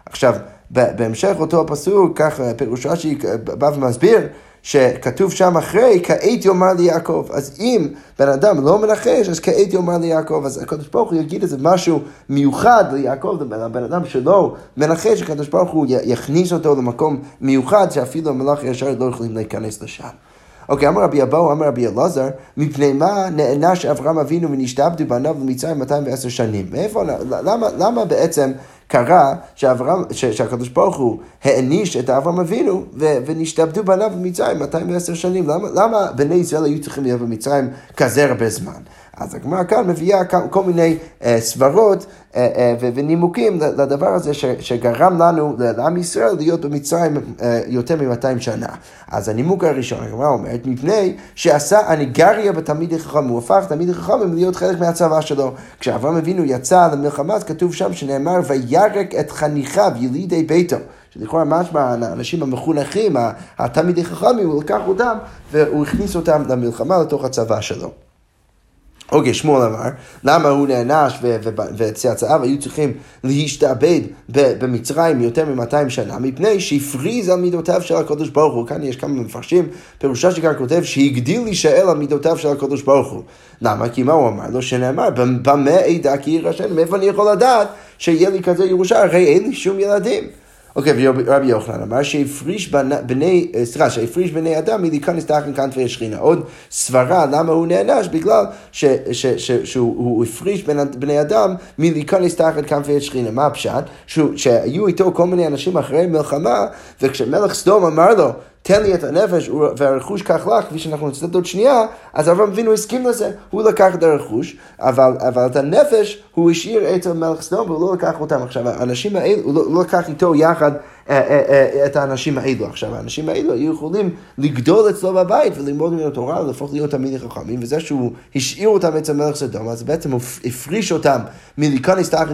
עכשיו, 0.06 0.34
בהמשך 0.70 1.34
אותו 1.38 1.60
הפסוק, 1.60 2.18
ככה 2.18 2.54
פירוש 2.56 2.86
רש"י 2.86 3.18
בא 3.44 3.70
ומסביר, 3.74 4.20
שכתוב 4.62 5.32
שם 5.32 5.56
אחרי, 5.56 6.00
כעת 6.04 6.44
יאמר 6.44 6.72
ליעקב. 6.78 7.26
אז 7.32 7.56
אם 7.58 7.88
בן 8.18 8.28
אדם 8.28 8.64
לא 8.64 8.78
מנחש, 8.78 9.28
אז 9.28 9.40
כעת 9.40 9.72
יאמר 9.72 9.98
ליעקב. 9.98 10.42
אז 10.46 10.62
הקדוש 10.62 10.88
ברוך 10.88 11.10
הוא 11.10 11.18
יגיד 11.18 11.42
איזה 11.42 11.56
משהו 11.60 12.00
מיוחד 12.28 12.84
ליעקב, 12.92 13.38
לבן 13.40 13.84
אדם 13.84 14.04
שלא 14.04 14.54
מנחש, 14.76 15.22
הקדוש 15.22 15.48
ברוך 15.48 15.70
הוא 15.70 15.86
יכניס 15.88 16.52
אותו 16.52 16.76
למקום 16.76 17.22
מיוחד, 17.40 17.90
שאפילו 17.90 18.30
המלאך 18.30 18.64
ישר 18.64 18.94
לא 18.98 19.04
יכולים 19.04 19.34
להיכנס 19.34 19.82
לשם. 19.82 20.04
אוקיי, 20.68 20.88
אמר 20.88 21.02
רבי 21.02 21.22
אבאו, 21.22 21.52
אמר 21.52 21.66
רבי 21.66 21.86
אלעזר, 21.86 22.28
מפני 22.56 22.92
מה 22.92 23.30
נענש 23.30 23.86
אברהם 23.86 24.18
אבינו 24.18 24.50
ונשתעבדו 24.50 25.04
בניו 25.06 25.36
למצרים 25.40 25.78
210 25.78 26.28
שנים? 26.28 26.66
מאיפה, 26.72 27.02
למה, 27.30 27.68
למה 27.78 28.04
בעצם 28.04 28.52
קרה 28.88 29.34
שאברהם, 29.54 30.02
שהקדוש 30.12 30.68
ברוך 30.68 30.96
הוא 30.96 31.18
העניש 31.44 31.96
את 31.96 32.10
אברהם 32.10 32.40
אבינו 32.40 32.84
ונשתעבדו 33.26 33.84
בניו 33.84 34.10
במצרים 34.14 34.58
210 34.58 35.14
שנים? 35.14 35.48
למה, 35.48 35.68
למה 35.74 36.12
בני 36.16 36.34
ישראל 36.34 36.64
היו 36.64 36.82
צריכים 36.82 37.04
להיות 37.04 37.20
במצרים 37.20 37.68
כזה 37.96 38.24
הרבה 38.24 38.48
זמן? 38.48 38.80
אז 39.16 39.34
הגמרא 39.34 39.64
כאן 39.64 39.86
מביאה 39.86 40.24
כל 40.24 40.64
מיני 40.64 40.96
אה, 41.24 41.40
סברות 41.40 42.06
אה, 42.36 42.48
אה, 42.56 42.74
ונימוקים 42.94 43.60
לדבר 43.60 44.08
הזה 44.08 44.34
ש, 44.34 44.44
שגרם 44.60 45.22
לנו, 45.22 45.56
לעם 45.58 45.96
ישראל, 45.96 46.36
להיות 46.36 46.60
במצרים 46.60 47.16
יותר 47.66 47.96
מ-200 47.96 48.40
שנה. 48.40 48.66
אז 49.08 49.28
הנימוק 49.28 49.64
הראשון, 49.64 50.04
הגמרא 50.06 50.28
אומרת, 50.28 50.66
מפני 50.66 51.16
שעשה 51.34 51.92
הניגריה 51.92 52.52
בתלמידי 52.52 52.98
חכמים, 52.98 53.28
הוא 53.28 53.38
הפך 53.38 53.64
תלמידי 53.68 53.94
חכמים 53.94 54.34
להיות 54.34 54.56
חלק 54.56 54.80
מהצבא 54.80 55.20
שלו. 55.20 55.52
כשאברהם 55.80 56.16
אבינו 56.16 56.44
יצא 56.44 56.88
למלחמה, 56.92 57.34
אז 57.34 57.44
כתוב 57.44 57.74
שם 57.74 57.92
שנאמר, 57.92 58.40
וירק 58.46 59.14
את 59.14 59.30
חניכיו, 59.30 59.92
ילידי 59.96 60.42
ביתו. 60.42 60.76
שלכאורה 61.10 61.44
משמע 61.44 61.80
האנשים 61.80 62.42
המחונכים, 62.42 63.16
התלמידי 63.58 64.04
חכמים, 64.04 64.50
הוא 64.50 64.62
לקח 64.62 64.80
אותם 64.86 65.16
והוא 65.52 65.82
הכניס 65.82 66.16
אותם 66.16 66.42
למלחמה 66.48 66.98
לתוך 66.98 67.24
הצבא 67.24 67.60
שלו. 67.60 68.05
אוקיי, 69.12 69.34
שמואל 69.34 69.62
אמר, 69.62 69.88
למה 70.24 70.48
הוא 70.48 70.68
נענש 70.68 71.18
וצאצאיו 71.76 72.42
היו 72.42 72.60
צריכים 72.60 72.92
להשתעבד 73.24 74.00
במצרים 74.28 75.20
יותר 75.20 75.44
מ-200 75.44 75.88
שנה? 75.88 76.18
מפני 76.18 76.60
שהפריז 76.60 77.28
על 77.28 77.40
מידותיו 77.40 77.82
של 77.82 77.96
הקדוש 77.96 78.28
ברוך 78.28 78.54
הוא. 78.54 78.66
כאן 78.66 78.82
יש 78.82 78.96
כמה 78.96 79.14
מפרשים, 79.14 79.68
פירושה 79.98 80.30
שכאן 80.32 80.52
כותב 80.58 80.82
שהגדיל 80.82 81.44
להישאל 81.44 81.88
על 81.88 81.96
מידותיו 81.96 82.38
של 82.38 82.48
הקדוש 82.48 82.82
ברוך 82.82 83.12
הוא. 83.12 83.22
למה? 83.62 83.88
כי 83.88 84.02
מה 84.02 84.12
הוא 84.12 84.28
אמר 84.28 84.50
לו? 84.50 84.62
שנאמר, 84.62 85.10
במה 85.42 85.86
אדע 85.86 86.16
כי 86.16 86.30
ירשם? 86.30 86.76
מאיפה 86.76 86.96
אני 86.96 87.06
יכול 87.06 87.32
לדעת 87.32 87.68
שיהיה 87.98 88.30
לי 88.30 88.42
כזה 88.42 88.64
ירושה? 88.64 89.02
הרי 89.02 89.24
אין 89.24 89.42
לי 89.42 89.54
שום 89.54 89.80
ילדים. 89.80 90.24
אוקיי, 90.76 91.08
ורבי 91.08 91.46
יוחנן 91.46 91.82
אמר 91.82 92.02
שהפריש 92.02 92.72
בני, 93.06 93.50
אה, 93.54 93.66
סליחה, 93.66 93.90
שהפריש 93.90 94.30
בני 94.30 94.58
אדם 94.58 94.82
מלהיכנס 94.82 95.26
תחת 95.26 95.44
כנפי 95.56 95.84
השכינה. 95.84 96.18
עוד 96.18 96.44
סברה 96.70 97.26
למה 97.26 97.52
הוא 97.52 97.66
נענש, 97.66 98.08
בגלל 98.08 98.44
שהוא 99.64 100.24
הפריש 100.24 100.62
בני 100.98 101.20
אדם 101.20 101.54
מלהיכנס 101.78 102.36
תחת 102.36 102.66
כנפי 102.66 102.96
השכינה. 102.96 103.30
מה 103.30 103.46
הפשט? 103.46 103.84
שהיו 104.36 104.86
איתו 104.86 105.12
כל 105.14 105.26
מיני 105.26 105.46
אנשים 105.46 105.76
אחרי 105.76 106.06
מלחמה, 106.06 106.66
וכשמלך 107.02 107.54
סדום 107.54 107.84
אמר 107.84 108.14
לו, 108.14 108.32
תן 108.66 108.82
לי 108.82 108.94
את 108.94 109.04
הנפש 109.04 109.50
והרכוש 109.76 110.22
קח 110.22 110.46
לך, 110.46 110.64
כפי 110.68 110.78
שאנחנו 110.78 111.08
נצטט 111.08 111.34
עוד 111.34 111.46
שנייה, 111.46 111.86
אז 112.14 112.28
אברהם 112.28 112.48
אבינו 112.48 112.72
הסכים 112.72 113.06
לזה, 113.06 113.30
הוא 113.50 113.62
לקח 113.62 113.94
את 113.94 114.02
הרכוש, 114.02 114.56
אבל, 114.80 115.16
אבל 115.28 115.46
את 115.46 115.56
הנפש 115.56 116.22
הוא 116.34 116.50
השאיר 116.50 116.96
אצל 116.96 117.12
מלך 117.12 117.42
סדום 117.42 117.70
והוא 117.70 117.88
לא 117.88 117.94
לקח 117.94 118.20
אותם. 118.20 118.42
עכשיו, 118.42 118.68
האנשים 118.68 119.16
האלה, 119.16 119.42
הוא 119.44 119.54
לא, 119.54 119.72
לא 119.72 119.80
לקח 119.80 120.08
איתו 120.08 120.34
יחד 120.34 120.72
את 121.86 121.96
האנשים 121.96 122.38
האלו. 122.38 122.66
עכשיו, 122.66 122.94
האנשים 122.94 123.28
האלו 123.28 123.52
היו 123.52 123.74
יכולים 123.74 124.10
לגדול 124.38 124.90
אצלו 124.90 125.14
בבית 125.14 125.52
וללמוד 125.58 125.92
ממנו 125.92 126.10
תורה 126.10 126.42
ולהפוך 126.42 126.72
להיות 126.72 126.90
תלמידי 126.90 127.18
חכמים, 127.18 127.62
וזה 127.62 127.80
שהוא 127.80 128.12
השאיר 128.34 128.68
אותם 128.68 128.96
אצל 128.96 129.12
מלך 129.12 129.36
סדום, 129.36 129.68
אז 129.68 129.82
בעצם 129.82 130.10
הוא 130.12 130.20
הפריש 130.44 130.92
אותם 130.92 131.18
מלהיכנס 131.58 132.10
תחת 132.10 132.26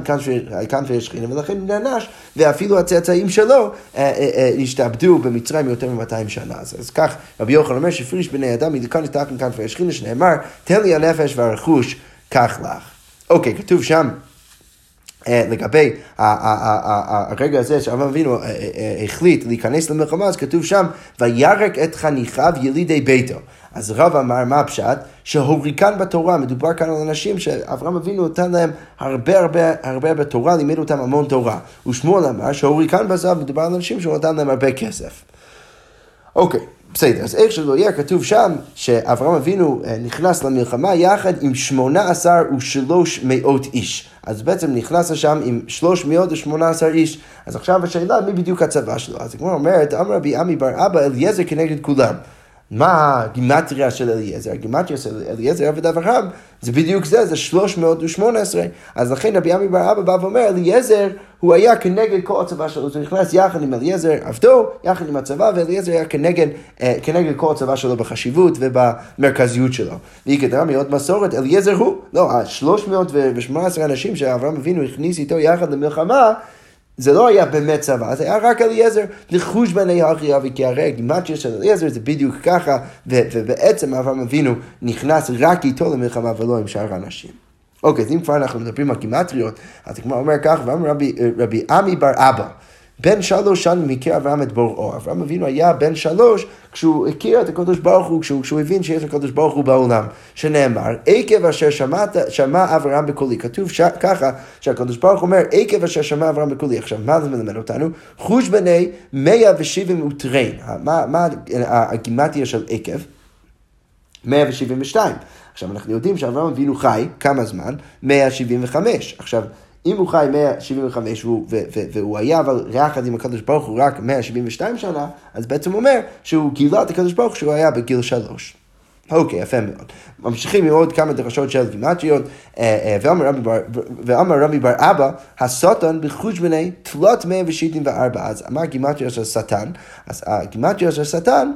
כנפי 0.69 0.97
השכינה, 0.97 1.35
ולכן 1.35 1.59
הוא 1.59 1.69
נענש, 1.69 2.09
ואפילו 2.37 2.79
הצאצאים 2.79 3.29
שלו 3.29 3.71
השתעבדו 4.63 5.19
במצרים 5.19 5.69
יותר 5.69 5.91
מ-200 5.91 6.29
שנה. 6.29 6.55
אז, 6.61 6.91
כך 6.91 7.15
רבי 7.41 7.53
יוחנן 7.53 7.77
אומר 7.77 7.91
שהפריש 7.91 8.29
בני 8.29 8.55
אדם 8.55 8.73
מלהיכנס 8.73 9.11
תחת 9.11 9.29
כנפי 9.39 9.65
השכינה, 9.65 9.93
שנאמר, 9.93 10.35
תן 10.65 10.83
לי 10.83 10.95
הנפש 10.95 11.33
והרכוש, 11.37 11.97
קח 12.29 12.59
לך. 12.61 12.83
אוקיי, 13.31 13.55
כתוב 13.55 13.83
שם. 13.83 14.09
לגבי 15.29 15.93
הרגע 16.19 17.59
הזה 17.59 17.81
שאברהם 17.81 18.09
אבינו 18.09 18.39
החליט 19.05 19.47
להיכנס 19.47 19.91
למלחמה, 19.91 20.25
אז 20.25 20.37
כתוב 20.37 20.65
שם, 20.65 20.87
וירק 21.21 21.79
את 21.79 21.95
חניכיו 21.95 22.53
ילידי 22.63 23.01
ביתו. 23.01 23.39
אז 23.75 23.91
רב 23.91 24.17
אמר, 24.17 24.45
מה 24.45 24.61
הפשט? 24.61 24.99
שהוריקן 25.25 25.99
בתורה, 25.99 26.37
מדובר 26.37 26.75
כאן 26.75 26.89
על 26.91 26.97
אנשים 26.97 27.39
שאברהם 27.39 27.97
אבינו 27.97 28.29
נתן 28.29 28.51
להם 28.51 28.71
הרבה 28.99 29.39
הרבה 29.39 29.73
הרבה 29.83 30.15
בתורה, 30.15 30.57
לימד 30.57 30.79
אותם 30.79 31.01
המון 31.01 31.25
תורה. 31.25 31.59
ושמואל 31.87 32.25
אמר 32.25 32.53
שהוריקן 32.53 33.09
בזהב, 33.09 33.39
מדובר 33.39 33.63
על 33.63 33.75
אנשים 33.75 34.01
שהוא 34.01 34.17
נתן 34.17 34.37
להם 34.37 34.51
הרבה 34.51 34.73
כסף. 34.73 35.23
אוקיי, 36.37 36.61
בסדר, 36.95 37.25
אז 37.25 37.35
איך 37.35 37.53
שלא 37.53 37.77
יהיה, 37.77 37.93
כתוב 37.93 38.25
שם 38.25 38.53
שאברהם 38.75 39.35
אבינו 39.35 39.83
נכנס 40.03 40.45
למלחמה 40.45 40.95
יחד 40.95 41.33
עם 41.41 41.55
שמונה 41.55 42.11
עשר 42.11 42.43
ושלוש 42.57 43.21
מאות 43.25 43.67
איש. 43.75 44.09
אז 44.27 44.43
בעצם 44.43 44.75
נכנס 44.75 45.11
לשם 45.11 45.41
עם 45.45 45.61
318 45.69 46.89
איש. 46.89 47.21
אז 47.47 47.57
עכשיו 47.57 47.85
השאלה, 47.85 48.21
מי 48.21 48.33
בדיוק 48.33 48.63
הצבא 48.63 48.99
שלו? 48.99 49.17
אז 49.21 49.35
כמו 49.35 49.53
אומרת, 49.53 49.95
אמר 49.95 50.15
רבי 50.15 50.37
עמי 50.37 50.57
בר 50.57 50.87
אבא, 50.87 51.01
אליעזר 51.01 51.43
כנגד 51.47 51.81
כולם. 51.81 52.15
מה 52.73 53.23
הגימטריה 53.23 53.91
של 53.91 54.11
אליעזר? 54.11 54.53
הגימטריה 54.53 54.99
של 54.99 55.23
אליעזר 55.31 55.69
עבד 55.69 55.87
אברהם, 55.87 56.25
זה 56.61 56.73
בדיוק 56.73 57.05
זה, 57.05 57.27
זה 57.27 57.37
318. 57.37 58.63
אז 58.95 59.13
לכן 59.13 59.37
רבי 59.37 59.53
עמי 59.53 59.69
בר 59.69 59.93
אבא 59.93 60.03
בא 60.03 60.17
ואומר, 60.21 60.49
אליעזר 60.49 61.09
הוא 61.41 61.55
היה 61.55 61.77
כנגד 61.77 62.21
כל 62.25 62.43
הצבא 62.43 62.69
שלו, 62.69 62.83
הוא 62.83 63.03
נכנס 63.03 63.35
יחד 63.35 63.63
עם 63.63 63.75
אליעזר 63.75 64.13
עבדו, 64.23 64.67
יחד 64.85 65.09
עם 65.09 65.17
הצבא, 65.17 65.53
ואליעזר 65.57 65.93
היה 65.93 66.05
כנגד, 66.05 66.47
אה, 66.83 66.95
כנגד 67.03 67.33
כל 67.37 67.53
הצבא 67.53 67.77
שלו 67.77 67.97
בחשיבות 67.97 68.59
ובמרכזיות 68.61 69.73
שלו. 69.73 69.95
והיא 70.27 70.41
כדרה 70.41 70.65
מאוד 70.65 70.91
מסורת, 70.91 71.35
אליעזר 71.35 71.75
הוא, 71.75 71.97
לא, 72.13 72.31
ה-318 72.31 73.85
אנשים 73.85 74.17
שאברהם 74.17 74.57
אבינו 74.57 74.83
הכניס 74.83 75.19
איתו 75.19 75.39
יחד 75.39 75.73
למלחמה, 75.73 76.33
זה 77.03 77.13
לא 77.13 77.29
היה 77.29 77.47
באמת 77.47 77.81
צבא, 77.81 78.15
זה 78.15 78.25
היה 78.25 78.39
רק 78.39 78.63
אליעזר, 78.63 79.05
נחוש 79.33 79.73
בני 79.73 80.13
אחי 80.13 80.37
אבי, 80.37 80.51
כי 80.55 80.65
הרי 80.65 80.83
הגימטריה 80.83 81.39
של 81.39 81.55
אליעזר 81.55 81.89
זה 81.89 82.01
בדיוק 82.01 82.35
ככה, 82.43 82.79
ובעצם 83.07 83.95
אברהם 83.95 84.21
אבינו 84.21 84.55
נכנס 84.83 85.31
רק 85.39 85.65
איתו 85.65 85.93
למלחמה 85.93 86.33
ולא 86.39 86.59
עם 86.59 86.67
שאר 86.67 86.95
האנשים. 86.95 87.31
אוקיי, 87.83 88.05
אז 88.05 88.13
אם 88.13 88.21
כבר 88.21 88.37
אנחנו 88.37 88.61
מדברים 88.61 88.91
על 88.91 88.97
גימטריות, 88.97 89.61
אז 89.87 89.99
כמו 89.99 90.15
אומר 90.15 90.35
כך, 90.43 90.61
ואמר 90.65 90.91
רבי 91.39 91.65
עמי 91.71 91.97
בר 91.97 92.13
אבא, 92.17 92.49
בן 93.03 93.23
שלוש 93.23 93.63
שנים 93.63 93.91
הכיר 93.91 94.17
אברהם 94.17 94.43
את 94.43 94.53
בוראו. 94.53 94.97
אברהם 94.97 95.23
אבינו 95.23 95.47
היה 95.47 95.73
בן 95.73 95.95
שלוש 95.95 96.47
כשהוא 96.73 97.09
הכיר 97.09 97.41
את 97.41 97.49
הקדוש 97.49 97.79
ברוך 97.79 98.07
הוא, 98.07 98.23
כשהוא, 98.23 98.43
כשהוא 98.43 98.61
הבין 98.61 98.83
שיש 98.83 99.05
הקדוש 99.05 99.31
ברוך 99.31 99.55
הוא 99.55 99.65
בעולם, 99.65 100.05
שנאמר, 100.35 100.91
עקב 101.07 101.45
אשר 101.45 101.71
שמעת, 101.71 102.17
שמע 102.29 102.77
אברהם 102.77 103.07
בקולי. 103.07 103.39
כתוב 103.39 103.71
ש... 103.71 103.81
ככה, 103.81 104.31
שהקדוש 104.61 104.97
ברוך 104.97 105.23
אומר, 105.23 105.43
עקב 105.53 105.85
אשר 105.85 106.03
שמע 106.03 106.29
אברהם 106.29 106.49
בקולי. 106.49 106.79
עכשיו, 106.79 106.99
מה 107.05 107.21
זה 107.21 107.29
מלמד 107.29 107.57
אותנו? 107.57 107.89
חוש 108.19 108.49
בני 108.49 108.89
מאה 109.13 109.53
ושבעים 109.59 110.07
וטרין. 110.07 110.53
מה, 110.83 111.07
מה 111.07 111.29
הגימטיה 111.67 112.47
של 112.47 112.65
עקב? 112.69 112.99
172. 114.25 115.17
עכשיו, 115.53 115.71
אנחנו 115.71 115.93
יודעים 115.93 116.19
שאברהם 116.19 116.47
אבינו 116.47 116.75
חי, 116.75 117.07
כמה 117.21 117.45
זמן? 117.45 117.75
175. 118.03 119.17
עכשיו, 119.19 119.43
אם 119.87 119.97
הוא 119.97 120.09
חי 120.09 120.27
175 120.33 121.25
והוא, 121.25 121.47
ו, 121.51 121.57
ו, 121.77 121.81
והוא 121.93 122.19
היה 122.19 122.41
אבל 122.41 122.67
יחד 122.71 123.07
עם 123.07 123.15
הקדוש 123.15 123.41
ברוך 123.41 123.67
הוא 123.67 123.79
רק 123.81 124.01
172 124.01 124.79
שנה, 124.79 125.07
אז 125.35 125.47
בעצם 125.47 125.75
אומר 125.75 126.01
שהוא 126.23 126.53
גילה 126.53 126.83
את 126.83 126.91
הקדוש 126.91 127.13
ברוך 127.13 127.33
הוא 127.33 127.39
שהוא 127.39 127.53
היה 127.53 127.71
בגיל 127.71 128.03
שלוש. 128.03 128.57
אוקיי, 129.11 129.39
יפה 129.39 129.61
מאוד. 129.61 129.93
ממשיכים 130.19 130.65
עם 130.65 130.73
עוד 130.73 130.93
כמה 130.93 131.13
דרשות 131.13 131.51
של 131.51 131.71
גימטריות, 131.71 132.23
אה, 132.59 132.63
אה, 132.65 132.97
ואמר 134.05 134.45
רבי 134.45 134.59
בר 134.59 134.75
אבא, 134.79 135.11
הסוטן 135.39 136.01
בחוש 136.01 136.39
בני 136.39 136.71
תלות 136.83 137.25
174. 137.25 138.29
אז 138.29 138.45
אמר 138.49 138.65
גימטריה 138.65 139.11
של 139.11 139.25
שטן, 139.25 139.71
אז 140.07 140.23
הגימטריה 140.27 140.93
של 140.93 141.05
שטן 141.05 141.53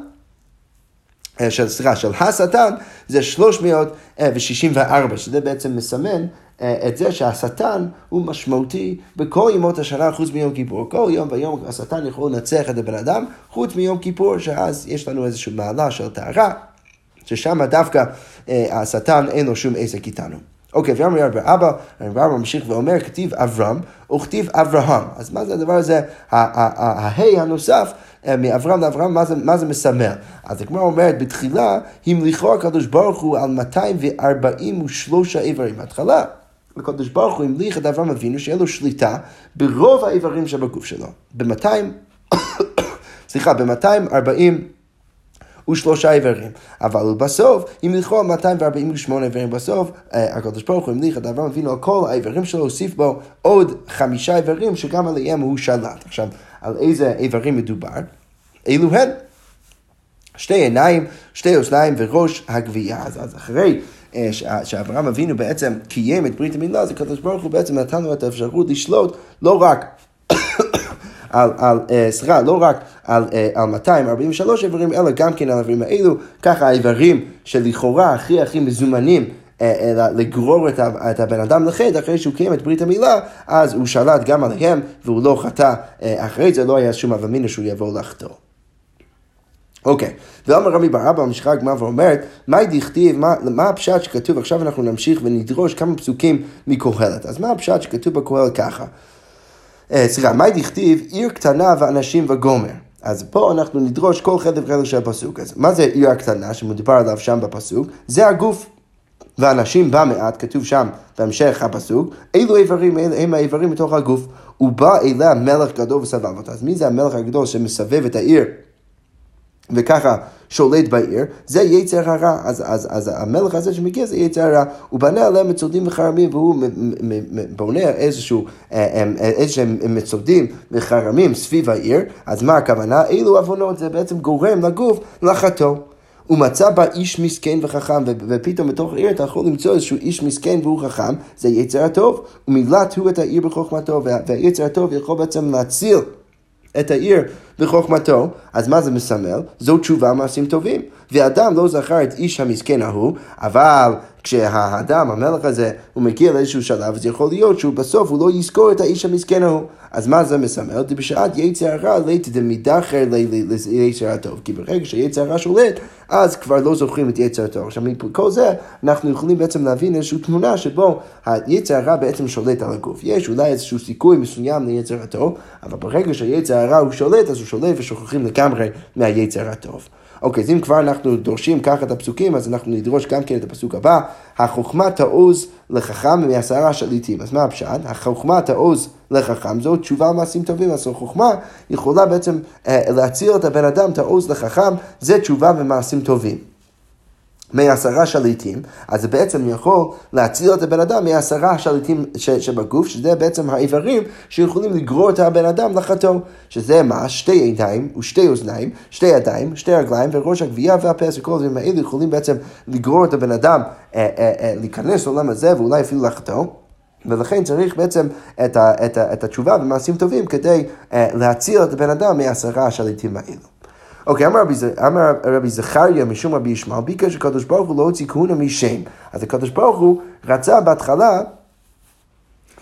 אה, 1.41 1.51
של, 1.51 1.69
סליחה, 1.69 1.97
של 1.97 2.11
השטן 2.21 2.75
זה 3.09 3.23
364, 3.23 5.17
שזה 5.17 5.41
בעצם 5.41 5.77
מסמן 5.77 6.09
אה, 6.09 6.27
את 6.63 6.97
זה 6.97 7.13
שהשטן 7.13 7.87
הוא 8.09 8.27
משמעותי 8.27 8.99
בכל 9.17 9.51
ימות 9.55 9.79
השנה 9.79 10.13
חוץ 10.13 10.31
מיום 10.31 10.55
כיפור. 10.55 10.91
כל 10.91 11.09
יום 11.11 11.29
ויום 11.31 11.65
השטן 11.69 12.07
יכול 12.07 12.33
לנצח 12.33 12.71
את 12.71 12.79
הבן 12.79 12.95
אדם, 12.95 13.27
חוץ 13.51 13.77
מיום 13.77 13.99
כיפור, 13.99 14.39
שאז 14.39 14.87
יש 14.89 15.09
לנו 15.09 15.25
איזושהי 15.25 15.53
מעלה 15.53 15.91
של 15.91 16.09
טהרה, 16.09 16.53
ששם 17.25 17.65
דווקא 17.65 18.05
אה, 18.49 18.81
השטן 18.81 19.27
אין 19.31 19.47
לו 19.47 19.57
שום 19.57 19.75
עסק 19.79 20.07
איתנו. 20.07 20.37
אוקיי, 20.75 20.95
ואמר 20.97 21.25
רבי 21.25 21.39
אבא, 21.43 21.73
רבי 22.01 22.11
אבא 22.11 22.29
ממשיך 22.29 22.65
ואומר, 22.69 23.01
כתיב 23.01 23.35
אברהם, 23.35 23.81
וכתיב 24.15 24.51
אברהם. 24.51 25.05
אז 25.17 25.33
מה 25.33 25.45
זה 25.45 25.55
הדבר 25.55 25.73
הזה, 25.73 26.01
ההי 26.31 27.41
הנוסף 27.41 27.93
אה, 28.27 28.37
מאברהם 28.37 28.81
לאברהם, 28.81 29.15
מה 29.15 29.25
זה, 29.25 29.35
מה 29.37 29.57
זה 29.57 29.67
מסמל? 29.67 30.13
אז 30.45 30.63
הגמרא 30.63 30.83
אומרת, 30.83 31.19
בתחילה 31.19 31.79
המליכו 32.07 32.55
הקדוש 32.55 32.87
ברוך 32.87 33.23
הוא 33.23 33.39
על 33.39 33.51
243 33.51 35.37
איברים. 35.37 35.77
בהתחלה, 35.77 36.25
הקדוש 36.77 37.09
ברוך 37.09 37.39
הוא 37.39 37.45
המליך 37.45 37.79
את 37.79 37.87
אברהם 37.87 38.11
אבינו 38.11 38.39
שיהיה 38.39 38.59
לו 38.59 38.67
שליטה 38.67 39.19
ברוב 39.57 40.05
האיברים 40.05 40.49
שבגוף 40.49 40.85
שלו. 40.85 41.07
ב-200, 41.35 41.67
סליחה, 43.29 43.55
ב-240 43.55 45.71
ושלושה 45.71 46.13
איברים. 46.13 46.51
אבל 46.81 47.15
בסוף, 47.17 47.65
אם 47.85 47.93
נלכו 47.93 48.21
על 48.21 48.27
248 48.27 49.27
איברים 49.27 49.51
בסוף, 49.51 49.91
אה, 50.15 50.37
הקדוש 50.37 50.63
ברוך 50.63 50.87
הוא 50.87 50.95
המליך 50.95 51.19
את 51.19 51.27
אברהם 51.27 51.51
אבינו 51.51 51.71
על 51.71 51.79
כל 51.81 52.07
האיברים 52.09 52.45
שלו, 52.45 52.61
הוסיף 52.61 52.95
בו 52.95 53.21
עוד 53.43 53.75
חמישה 53.89 54.37
איברים 54.37 54.77
שגם 54.77 55.09
עליהם 55.09 55.41
הוא 55.41 55.59
שלט. 55.59 56.07
עכשיו, 56.07 56.29
על 56.61 56.77
איזה 56.81 57.15
איברים 57.19 57.57
מדובר? 57.57 58.01
אילו 58.67 58.91
הן? 58.91 59.09
שתי 60.37 60.55
עיניים, 60.55 61.07
שתי 61.35 61.57
אוזניים 61.57 61.95
וראש 61.99 62.45
הגבייה. 62.49 63.03
אז, 63.07 63.25
אז 63.25 63.37
אחרי 63.37 63.81
שאברהם 64.65 65.07
אבינו 65.07 65.37
בעצם 65.37 65.73
קיים 65.89 66.27
את 66.27 66.37
ברית 66.37 66.55
המילה, 66.55 66.81
אז 66.81 66.91
הקדוש 66.91 67.21
ברוך 67.21 67.43
הוא 67.43 67.51
בעצם 67.51 67.79
נתן 67.79 68.03
לו 68.03 68.13
את 68.13 68.23
האפשרות 68.23 68.71
לשלוט 68.71 69.17
לא 69.43 69.63
רק 69.63 69.85
על, 71.31 71.51
על 71.59 71.81
אה, 71.91 72.09
סליחה, 72.11 72.43
לא 72.43 72.63
רק 72.63 72.81
על, 73.05 73.25
אה, 73.33 73.49
על 73.55 73.69
243 73.69 74.65
איברים, 74.65 74.93
אלא 74.93 75.11
גם 75.11 75.33
כן 75.33 75.51
על 75.51 75.57
האיברים 75.57 75.83
האלו, 75.83 76.17
ככה 76.43 76.69
האיברים 76.69 77.25
שלכאורה 77.45 78.15
הכי 78.15 78.41
הכי 78.41 78.61
מזומנים 78.61 79.29
לגרור 80.15 80.69
את 81.11 81.21
הבן 81.21 81.41
אדם 81.41 81.65
לחטא 81.65 81.99
אחרי 81.99 82.19
שהוא 82.19 82.35
קיים 82.35 82.53
את 82.53 82.63
ברית 82.63 82.83
המילה, 82.83 83.21
אז 83.47 83.75
הוא 83.75 83.87
שלט 83.87 84.25
גם 84.25 84.45
עליהם 84.45 84.81
והוא 85.05 85.23
לא 85.23 85.39
חטא 85.43 85.75
אחרי 86.03 86.53
זה, 86.53 86.65
לא 86.65 86.77
היה 86.77 86.93
שום 86.93 87.13
אבמינו 87.13 87.49
שהוא 87.49 87.65
יבוא 87.65 87.99
לחטוא. 87.99 88.46
אוקיי, 89.87 90.13
ואומר 90.49 90.71
רבי 90.71 90.89
בר 90.89 91.11
אבא, 91.11 91.25
ממשיכה 91.25 91.53
הגמרא 91.53 91.75
ואומרת, 91.79 92.27
מה 92.47 92.65
דכתיב, 92.65 93.19
מה, 93.19 93.69
הפשט 93.69 94.03
שכתוב, 94.03 94.39
עכשיו 94.39 94.63
אנחנו 94.63 94.83
נמשיך 94.83 95.21
ונדרוש 95.23 95.75
כמה 95.75 95.97
פסוקים 95.97 96.43
מקהלת. 96.67 97.27
אז 97.27 97.41
מה 97.41 97.51
הפשט 97.51 97.83
שכתוב 97.83 98.15
בקהלת 98.15 98.57
ככה? 98.57 98.85
אה, 99.93 100.09
סליחה, 100.09 100.33
מה 100.33 100.51
דכתיב, 100.51 101.03
עיר 101.11 101.29
קטנה 101.29 101.75
ואנשים 101.79 102.27
וגומר. 102.29 102.71
אז 103.03 103.25
פה 103.31 103.53
אנחנו 103.53 103.81
נדרוש 103.81 104.21
כל 104.21 104.39
חלק 104.39 104.65
וחלק 104.65 104.85
של 104.85 104.97
הפסוק. 104.97 105.41
הזה. 105.41 105.55
מה 105.57 105.73
זה 105.73 105.83
עיר 105.83 106.11
הקטנה 106.11 106.55
שמדובר 106.55 106.93
עליו 106.93 107.19
שם 107.19 107.39
בפסוק? 107.43 107.87
זה 108.07 108.29
הגוף. 108.29 108.67
ואנשים 109.39 109.91
בה 109.91 110.05
מעט, 110.05 110.43
כתוב 110.45 110.65
שם 110.65 110.89
בהמשך 111.19 111.63
הפסוק, 111.63 112.15
אילו 112.35 112.57
איברים 112.57 112.99
הם 112.99 113.35
האיברים 113.35 113.71
בתוך 113.71 113.93
הגוף. 113.93 114.27
ובא 114.61 115.01
אליה 115.01 115.35
מלך 115.35 115.73
גדול 115.79 116.03
וסבב 116.03 116.37
אותה. 116.37 116.53
אז 116.53 116.63
מי 116.63 116.75
זה 116.75 116.87
המלך 116.87 117.15
הגדול 117.15 117.47
שמסבב 117.47 118.05
את 118.05 118.17
העיר 118.17 118.45
וככה 119.71 120.17
שולט 120.49 120.89
בעיר, 120.89 121.25
זה 121.47 121.63
יצר 121.63 122.11
הרע. 122.11 122.39
אז, 122.45 122.63
אז, 122.67 122.89
אז 122.91 123.11
המלך 123.15 123.55
הזה 123.55 123.75
שמגיע 123.75 124.07
זה 124.07 124.17
יצר 124.17 124.41
הרע. 124.43 124.65
הוא 124.89 125.01
בנה 125.01 125.27
עליהם 125.27 125.49
מצודים 125.49 125.87
וחרמים, 125.87 126.31
והוא 126.33 126.57
בונה 127.57 127.81
איזשהו, 127.81 128.45
אה, 128.73 129.03
אה, 129.21 129.29
איזשהם 129.29 129.79
מצודים 129.89 130.47
וחרמים 130.73 131.35
סביב 131.35 131.71
העיר. 131.71 132.01
אז 132.27 132.43
מה 132.43 132.57
הכוונה? 132.57 133.07
אילו 133.07 133.37
עוונות 133.37 133.79
זה 133.79 133.89
בעצם 133.89 134.19
גורם 134.19 134.65
לגוף 134.65 134.99
לחטוא. 135.23 135.77
הוא 136.27 136.39
מצא 136.39 136.71
בה 136.71 136.85
איש 136.95 137.21
מסכן 137.21 137.59
וחכם, 137.63 138.05
ופתאום 138.29 138.69
בתוך 138.69 138.93
העיר 138.93 139.11
אתה 139.11 139.23
יכול 139.23 139.47
למצוא 139.47 139.75
איזשהו 139.75 139.97
איש 139.97 140.23
מסכן 140.23 140.61
והוא 140.63 140.81
חכם, 140.81 141.15
זה 141.39 141.49
יצר 141.49 141.85
הטוב. 141.85 142.25
ומילת 142.49 142.97
הוא 142.97 143.11
את 143.11 143.19
העיר 143.19 143.43
בחוכמתו, 143.43 144.03
והיצר 144.27 144.65
הטוב 144.65 144.93
יכול 144.93 145.19
בעצם 145.19 145.51
להציל 145.51 145.99
את 146.81 146.91
העיר 146.91 147.23
בחוכמתו, 147.59 148.29
אז 148.53 148.69
מה 148.69 148.81
זה 148.81 148.91
מסמל? 148.91 149.43
זו 149.59 149.79
תשובה 149.79 150.13
מעשים 150.13 150.47
טובים. 150.47 150.83
ואדם 151.13 151.57
לא 151.57 151.69
זכר 151.69 152.03
את 152.03 152.15
איש 152.15 152.41
המסכן 152.41 152.83
ההוא, 152.83 153.13
אבל 153.39 153.93
כשהאדם, 154.23 155.11
המלך 155.11 155.45
הזה, 155.45 155.71
הוא 155.95 156.03
מגיע 156.03 156.33
לאיזשהו 156.33 156.63
שלב, 156.63 156.95
אז 156.95 157.07
יכול 157.07 157.29
להיות 157.29 157.59
שהוא 157.59 157.75
בסוף 157.75 158.11
הוא 158.11 158.19
לא 158.21 158.31
יזכור 158.31 158.73
את 158.73 158.81
האיש 158.81 159.05
המסכן 159.05 159.43
ההוא. 159.43 159.63
אז 159.91 160.07
מה 160.07 160.25
זה 160.25 160.39
מסמל? 160.39 160.85
זה 160.89 160.95
בשעת 160.95 161.39
יצר 161.39 161.67
הרע 161.67 161.99
לית 162.07 162.29
דמידחר 162.29 163.05
ליצר 163.71 164.09
הטוב. 164.09 164.41
כי 164.45 164.53
ברגע 164.53 164.85
שיצר 164.85 165.21
הרע 165.23 165.39
שולט, 165.39 165.81
אז 166.09 166.37
כבר 166.37 166.57
לא 166.57 166.75
זוכרים 166.75 167.09
את 167.09 167.19
יצר 167.19 167.45
הטוב. 167.45 167.67
עכשיו, 167.67 167.83
מכל 167.83 168.31
זה, 168.31 168.53
אנחנו 168.85 169.11
יכולים 169.11 169.39
בעצם 169.39 169.65
להבין 169.65 169.95
איזושהי 169.95 170.19
תמונה 170.19 170.57
שבו 170.57 171.01
היצר 171.27 171.75
הרע 171.75 171.97
בעצם 171.97 172.29
שולט 172.29 172.63
על 172.63 172.73
הגוף. 172.73 173.01
יש 173.03 173.29
אולי 173.29 173.47
איזשהו 173.47 173.79
סיכוי 173.79 174.17
מסוים 174.17 174.67
ליצר 174.67 174.97
הטוב, 175.03 175.35
אבל 175.63 175.79
ברגע 175.79 176.15
שהיצר 176.15 176.55
הרע 176.57 176.77
הוא 176.77 176.93
שולט, 176.93 177.31
אז 177.31 177.39
הוא 177.39 177.46
שולט 177.47 177.75
ושוכחים 177.79 178.27
לגמרי 178.27 178.69
מהיצר 178.97 179.49
הטוב. 179.49 179.89
אוקיי, 180.23 180.45
אז 180.45 180.51
אם 180.51 180.61
כבר 180.61 180.81
אנחנו 180.81 181.17
דורשים 181.17 181.61
ככה 181.61 181.87
את 181.87 181.91
הפסוקים, 181.91 182.35
אז 182.35 182.49
אנחנו 182.49 182.73
נדרוש 182.73 183.07
גם 183.07 183.23
כן 183.23 183.37
את 183.37 183.45
הפסוק 183.45 183.75
הבא, 183.75 184.01
החוכמה 184.39 184.91
תעוז 184.91 185.47
לחכם 185.71 186.29
מעשרה 186.29 186.73
שליטים. 186.73 187.21
אז 187.21 187.33
מה 187.33 187.45
הפשט? 187.45 187.81
החוכמה 187.85 188.41
תעוז 188.41 188.89
לחכם, 189.11 189.61
זו 189.61 189.77
תשובה 189.77 190.13
מעשים 190.13 190.43
טובים, 190.43 190.71
אז 190.71 190.87
החוכמה 190.87 191.31
יכולה 191.71 192.07
בעצם 192.07 192.39
אה, 192.69 192.83
להציל 192.89 193.37
את 193.37 193.45
הבן 193.45 193.65
אדם, 193.65 193.93
תעוז 193.93 194.31
לחכם, 194.31 194.75
זה 195.01 195.21
תשובה 195.21 195.53
ומעשים 195.59 196.01
טובים. 196.01 196.56
מעשרה 197.53 198.07
שליטים, 198.07 198.63
אז 198.89 199.03
זה 199.03 199.09
בעצם 199.09 199.49
יכול 199.49 199.89
להציל 200.13 200.55
את 200.55 200.63
הבן 200.63 200.81
אדם 200.81 201.05
מעשרה 201.05 201.59
שליטים 201.59 202.05
שבגוף, 202.17 202.87
שזה 202.87 203.15
בעצם 203.15 203.51
האיברים 203.51 204.03
שיכולים 204.29 204.73
לגרור 204.73 205.11
את 205.11 205.19
הבן 205.19 205.45
אדם 205.45 205.79
לחתו, 205.79 206.21
שזה 206.49 206.83
מה? 206.83 207.09
שתי 207.09 207.33
עיניים 207.33 207.89
ושתי 207.99 208.29
אוזניים, 208.29 208.71
שתי 208.91 209.07
ידיים, 209.07 209.57
שתי 209.57 209.75
רגליים 209.75 210.11
וראש 210.13 210.43
הגבייה 210.43 210.77
והפה, 210.83 211.07
וכל 211.19 211.33
הדברים 211.33 211.57
האלה 211.57 211.81
יכולים 211.81 212.11
בעצם 212.11 212.37
לגרור 212.69 213.05
את 213.05 213.15
הבן 213.15 213.33
אדם 213.33 213.63
אה, 213.95 214.09
אה, 214.19 214.33
אה, 214.41 214.55
להיכנס 214.61 215.07
לעולם 215.07 215.31
הזה 215.31 215.57
ואולי 215.57 215.81
אפילו 215.81 216.03
לחתו. 216.03 216.53
ולכן 217.09 217.45
צריך 217.45 217.77
בעצם 217.77 218.07
את, 218.45 218.57
ה, 218.57 218.87
את, 218.87 218.97
ה, 218.97 219.13
את 219.13 219.25
התשובה 219.25 219.59
במעשים 219.59 219.97
טובים 219.97 220.27
כדי 220.27 220.65
אה, 220.93 221.09
להציל 221.15 221.63
את 221.63 221.73
הבן 221.73 221.91
אדם 221.91 222.19
מעשרה 222.19 222.67
השליטים 222.67 223.17
האלו. 223.17 223.56
אוקיי, 224.07 224.27
אמר 224.27 224.43
רבי 225.25 225.49
זכריה 225.49 226.05
משום 226.05 226.35
רבי 226.35 226.51
ישמעאל, 226.51 226.81
ביקש 226.81 227.15
שקדוש 227.15 227.45
ברוך 227.45 227.69
הוא 227.69 227.77
לא 227.77 227.83
הוציא 227.83 228.07
כהונה 228.07 228.35
משם. 228.35 228.77
אז 229.13 229.23
הקדוש 229.23 229.51
ברוך 229.51 229.79
הוא 229.79 230.03
רצה 230.29 230.61
בהתחלה 230.61 231.21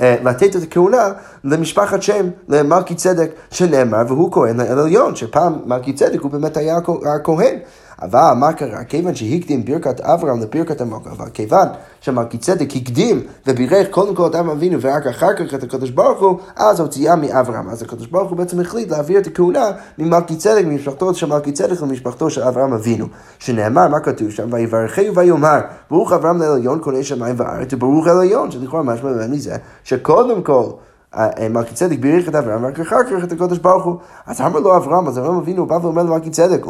אה, 0.01 0.17
לתת 0.25 0.57
את 0.57 0.63
הכהונה 0.63 1.13
למשפחת 1.45 2.03
שם, 2.03 2.27
למלכי 2.49 2.95
צדק, 2.95 3.31
שנאמר, 3.51 4.03
והוא 4.09 4.33
כהן 4.33 4.61
לאל 4.61 4.79
עליון, 4.79 5.17
שפעם 5.17 5.59
מלכי 5.67 5.93
צדק 5.93 6.21
הוא 6.21 6.31
באמת 6.31 6.57
היה 6.57 6.79
הכהן. 7.17 7.59
אבל 8.03 8.33
מה 8.37 8.53
קרה? 8.53 8.85
כיוון 8.85 9.15
שהקדים 9.15 9.65
ברכת 9.65 10.01
אברהם 10.01 10.41
לברכת 10.41 10.81
המלכה, 10.81 11.11
אבל 11.11 11.31
כיוון 11.35 11.69
שמלכי 12.01 12.39
צדק 12.39 12.69
הקדים 12.77 13.23
ובירך 13.47 13.91
קודם 13.91 14.15
כל 14.15 14.27
את 14.27 14.35
אברהם 14.35 14.51
אבינו 14.51 14.81
ורק 14.81 15.07
אחר 15.07 15.35
כך 15.37 15.55
את 15.55 15.63
הקדוש 15.63 15.91
ברוך 15.91 16.21
הוא, 16.21 16.39
אז 16.57 16.81
הוציאה 16.81 17.17
מאברהם. 17.17 17.69
אז 17.69 17.83
הקדוש 17.83 18.07
ברוך 18.07 18.31
הוא 18.31 18.39
בעצם 18.39 18.61
החליט 18.61 18.91
להעביר 18.91 19.19
את 19.19 19.27
הכהונה 19.27 19.71
ממלכי 19.99 20.37
צדק, 20.37 20.65
ממשפחתו 20.65 21.15
של 21.15 21.27
מלכי 21.27 21.53
צדק 21.53 21.83
למשפחתו 21.83 22.31
של 22.31 22.43
אברהם 22.43 22.73
אבינו. 22.73 23.07
שנאמר, 23.39 23.89
מה 23.89 24.01
כתוב 24.01 24.31
שם? 24.31 24.49
ויברכהו 24.53 25.15
ויאמר, 25.15 25.61
ברוך 25.91 26.13
אברהם 26.13 26.39
לעליון 26.39 26.81
קונה 26.81 27.03
שמיים 27.03 27.35
וארץ, 27.39 27.73
וברוך 27.73 28.07
העליון, 28.07 28.51
שלכאורה 28.51 28.83
משמע 28.83 29.11
מזה, 29.27 29.57
שקודם 29.85 30.43
כל 30.43 30.65
מלכי 31.51 31.75
צדק 31.75 31.99
בירך 31.99 32.29
את 32.29 32.35
אברהם, 32.35 32.65
ורק 32.65 32.81
אחר 32.81 33.05
כך 33.05 33.25
את 33.25 33.33
הקודש 33.33 33.59
ברוך 33.59 33.85
הוא. 33.85 33.97
אז 34.27 34.41
אמר 34.41 34.61
לו 34.61 34.77
אברהם, 34.77 35.09
אז 35.09 35.19
אברהם 35.19 35.37
אבינו 35.37 35.67
בא 35.67 35.79
ואומר 35.83 36.03
למלכי 36.03 36.31
צדק, 36.31 36.67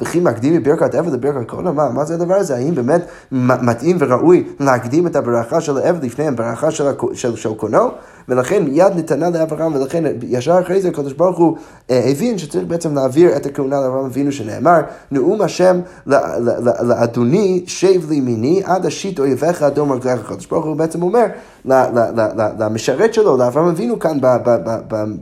וכי 0.00 0.20
מקדים 0.20 0.54
מברכת 0.54 0.94
עבד 0.94 1.12
לברכת 1.12 1.48
קודש? 1.48 1.66
מה, 1.74 1.88
מה 1.88 2.04
זה 2.04 2.14
הדבר 2.14 2.34
הזה? 2.34 2.56
האם 2.56 2.74
באמת 2.74 3.06
מתאים 3.32 3.96
וראוי 4.00 4.44
להקדים 4.60 5.06
את 5.06 5.16
הברכה 5.16 5.60
של 5.60 5.78
העבד 5.78 6.04
לפני 6.04 6.28
הברכה 6.28 6.70
של 7.14 7.54
קונו? 7.56 7.90
ולכן 8.28 8.62
מיד 8.62 8.92
נתנה 8.96 9.30
לאברהם, 9.30 9.74
ולכן 9.74 10.04
ישר 10.22 10.60
אחרי 10.60 10.82
זה 10.82 10.88
הקדוש 10.88 11.12
ברוך 11.12 11.38
הוא 11.38 11.56
אה, 11.90 12.02
הבין 12.10 12.38
שצריך 12.38 12.64
בעצם 12.64 12.94
להעביר 12.94 13.36
את 13.36 13.46
הכהונה 13.46 13.80
לאברהם 13.80 14.04
אבינו 14.04 14.32
שנאמר, 14.32 14.80
נאום 15.10 15.42
השם 15.42 15.80
לאדוני 16.86 17.64
שב 17.66 18.10
לימיני 18.10 18.62
עד 18.64 18.86
אשית 18.86 19.18
אויביך 19.18 19.62
אדום 19.62 19.92
רגליך. 19.92 20.20
הקדוש 20.20 20.46
ברוך 20.46 20.64
הוא 20.64 20.76
בעצם 20.76 21.02
אומר 21.02 21.26
למשרת 22.58 23.14
שלו, 23.14 23.36
לאברהם 23.36 23.68
אבינו 23.68 23.98
כאן 23.98 24.18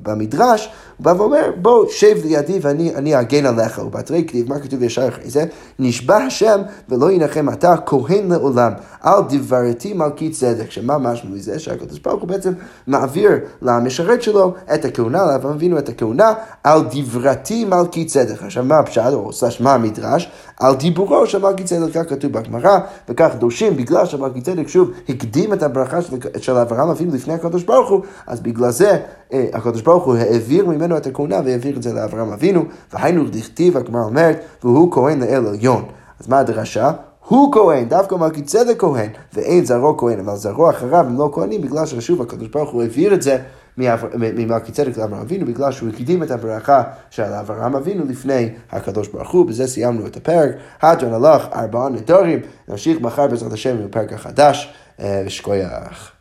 במדרש, 0.03 0.71
הוא 0.97 1.05
בא 1.05 1.15
ואומר, 1.17 1.51
בוא, 1.63 1.87
שב 1.89 2.17
לידי 2.25 2.59
ואני 2.63 3.21
אגן 3.21 3.47
עליך. 3.47 3.79
ובתרי 3.79 4.25
כתיב, 4.29 4.49
מה 4.49 4.59
כתוב 4.59 4.83
ישר 4.83 5.09
אחרי 5.09 5.31
זה? 5.31 5.45
נשבע 5.79 6.17
השם 6.17 6.61
ולא 6.89 7.13
ינחם 7.13 7.49
אתה, 7.49 7.75
כהן 7.87 8.33
לעולם, 8.33 8.73
על 9.01 9.23
דברתי 9.29 9.93
מלכי 9.93 10.31
צדק. 10.31 10.71
שמה 10.71 10.99
משמעו 10.99 11.35
מזה? 11.35 11.59
שהקדוש 11.59 11.99
ברוך 11.99 12.21
הוא 12.21 12.29
בעצם 12.29 12.53
מעביר 12.91 13.31
למשרת 13.63 14.23
שלו 14.23 14.55
את 14.75 14.85
הכהונה, 14.85 15.27
לאברהם 15.27 15.55
אבינו 15.55 15.79
את 15.79 15.89
הכהונה, 15.89 16.33
על 16.65 16.81
דברתי 16.91 17.65
מלכי 17.65 18.05
צדק. 18.05 18.43
עכשיו, 18.43 18.65
מה 18.65 18.79
הפשט, 18.79 19.13
או 19.13 19.33
סלש 19.33 19.61
מה 19.61 19.75
המדרש? 19.75 20.31
על 20.61 20.75
דיבורו 20.75 21.27
של 21.27 21.39
מלכי 21.39 21.65
צדק, 21.65 21.95
כך 21.95 22.11
כתוב 22.11 22.33
בגמרא, 22.33 22.79
וכך 23.09 23.31
דורשים, 23.39 23.77
בגלל 23.77 24.07
שמלכי 24.07 24.41
צדק 24.41 24.69
שוב 24.69 24.91
הקדים 25.09 25.53
את 25.53 25.63
הברכה 25.63 26.03
של, 26.03 26.17
של 26.39 26.57
אברהם 26.57 26.89
אבינו 26.89 27.15
לפני 27.15 27.35
הקדוש 27.35 27.63
ברוך 27.63 27.91
הוא, 27.91 28.03
אז 28.27 28.41
בגלל 28.41 28.71
זה 28.71 28.99
אה, 29.33 29.47
הקדוש 29.53 29.83
ברוך 29.83 30.05
הוא 30.05 30.17
העביר 30.17 30.67
ממנו 30.67 30.97
את 30.97 31.07
הכהונה 31.07 31.41
והעביר 31.45 31.77
את 31.77 31.83
זה 31.83 31.93
לאברהם 31.93 32.33
אבינו, 32.33 32.65
והיינו 32.93 33.25
דכתיב, 33.31 33.77
הגמרא 33.77 34.03
אומרת, 34.03 34.41
והוא 34.65 34.93
כהן 34.93 35.21
לאל 35.21 35.47
עליון. 35.47 35.85
אז 36.21 36.29
מה 36.29 36.39
הדרשה? 36.39 36.91
הוא 37.31 37.53
כהן, 37.53 37.89
דווקא 37.89 38.15
מלכי 38.15 38.43
צדק 38.43 38.81
כהן, 38.81 39.11
ואין 39.33 39.65
זרעו 39.65 39.97
כהן, 39.97 40.21
אבל 40.21 40.37
זרעו 40.37 40.71
אחריו 40.71 41.07
הם 41.07 41.19
לא 41.19 41.31
כהנים, 41.35 41.61
בגלל 41.61 41.87
ששוב 41.87 42.23
הקדוש 42.23 42.49
ברוך 42.49 42.71
הוא 42.71 42.83
העביר 42.83 43.15
את 43.15 43.23
זה 43.23 43.39
ממלכי 44.17 44.73
צדק 44.73 44.99
לאברהם 44.99 45.21
אבינו, 45.21 45.47
בגלל 45.47 45.73
שהוא 45.73 45.89
הקדים 45.89 46.23
את 46.23 46.31
הברכה 46.31 46.83
של 47.11 47.23
אברהם 47.23 47.77
אבינו 47.77 48.05
לפני 48.09 48.49
הקדוש 48.71 49.09
ברוך 49.09 49.31
הוא. 49.31 49.47
בזה 49.47 49.67
סיימנו 49.67 50.07
את 50.07 50.17
הפרק. 50.17 50.51
הדרן 50.83 51.13
הלך 51.13 51.47
ארבעה 51.55 51.89
נדרים, 51.89 52.41
נמשיך 52.69 53.01
מחר 53.01 53.27
בעזרת 53.27 53.53
השם 53.53 53.77
עם 53.77 53.85
הפרק 53.85 54.13
החדש, 54.13 54.75
ושכוייח. 54.99 56.20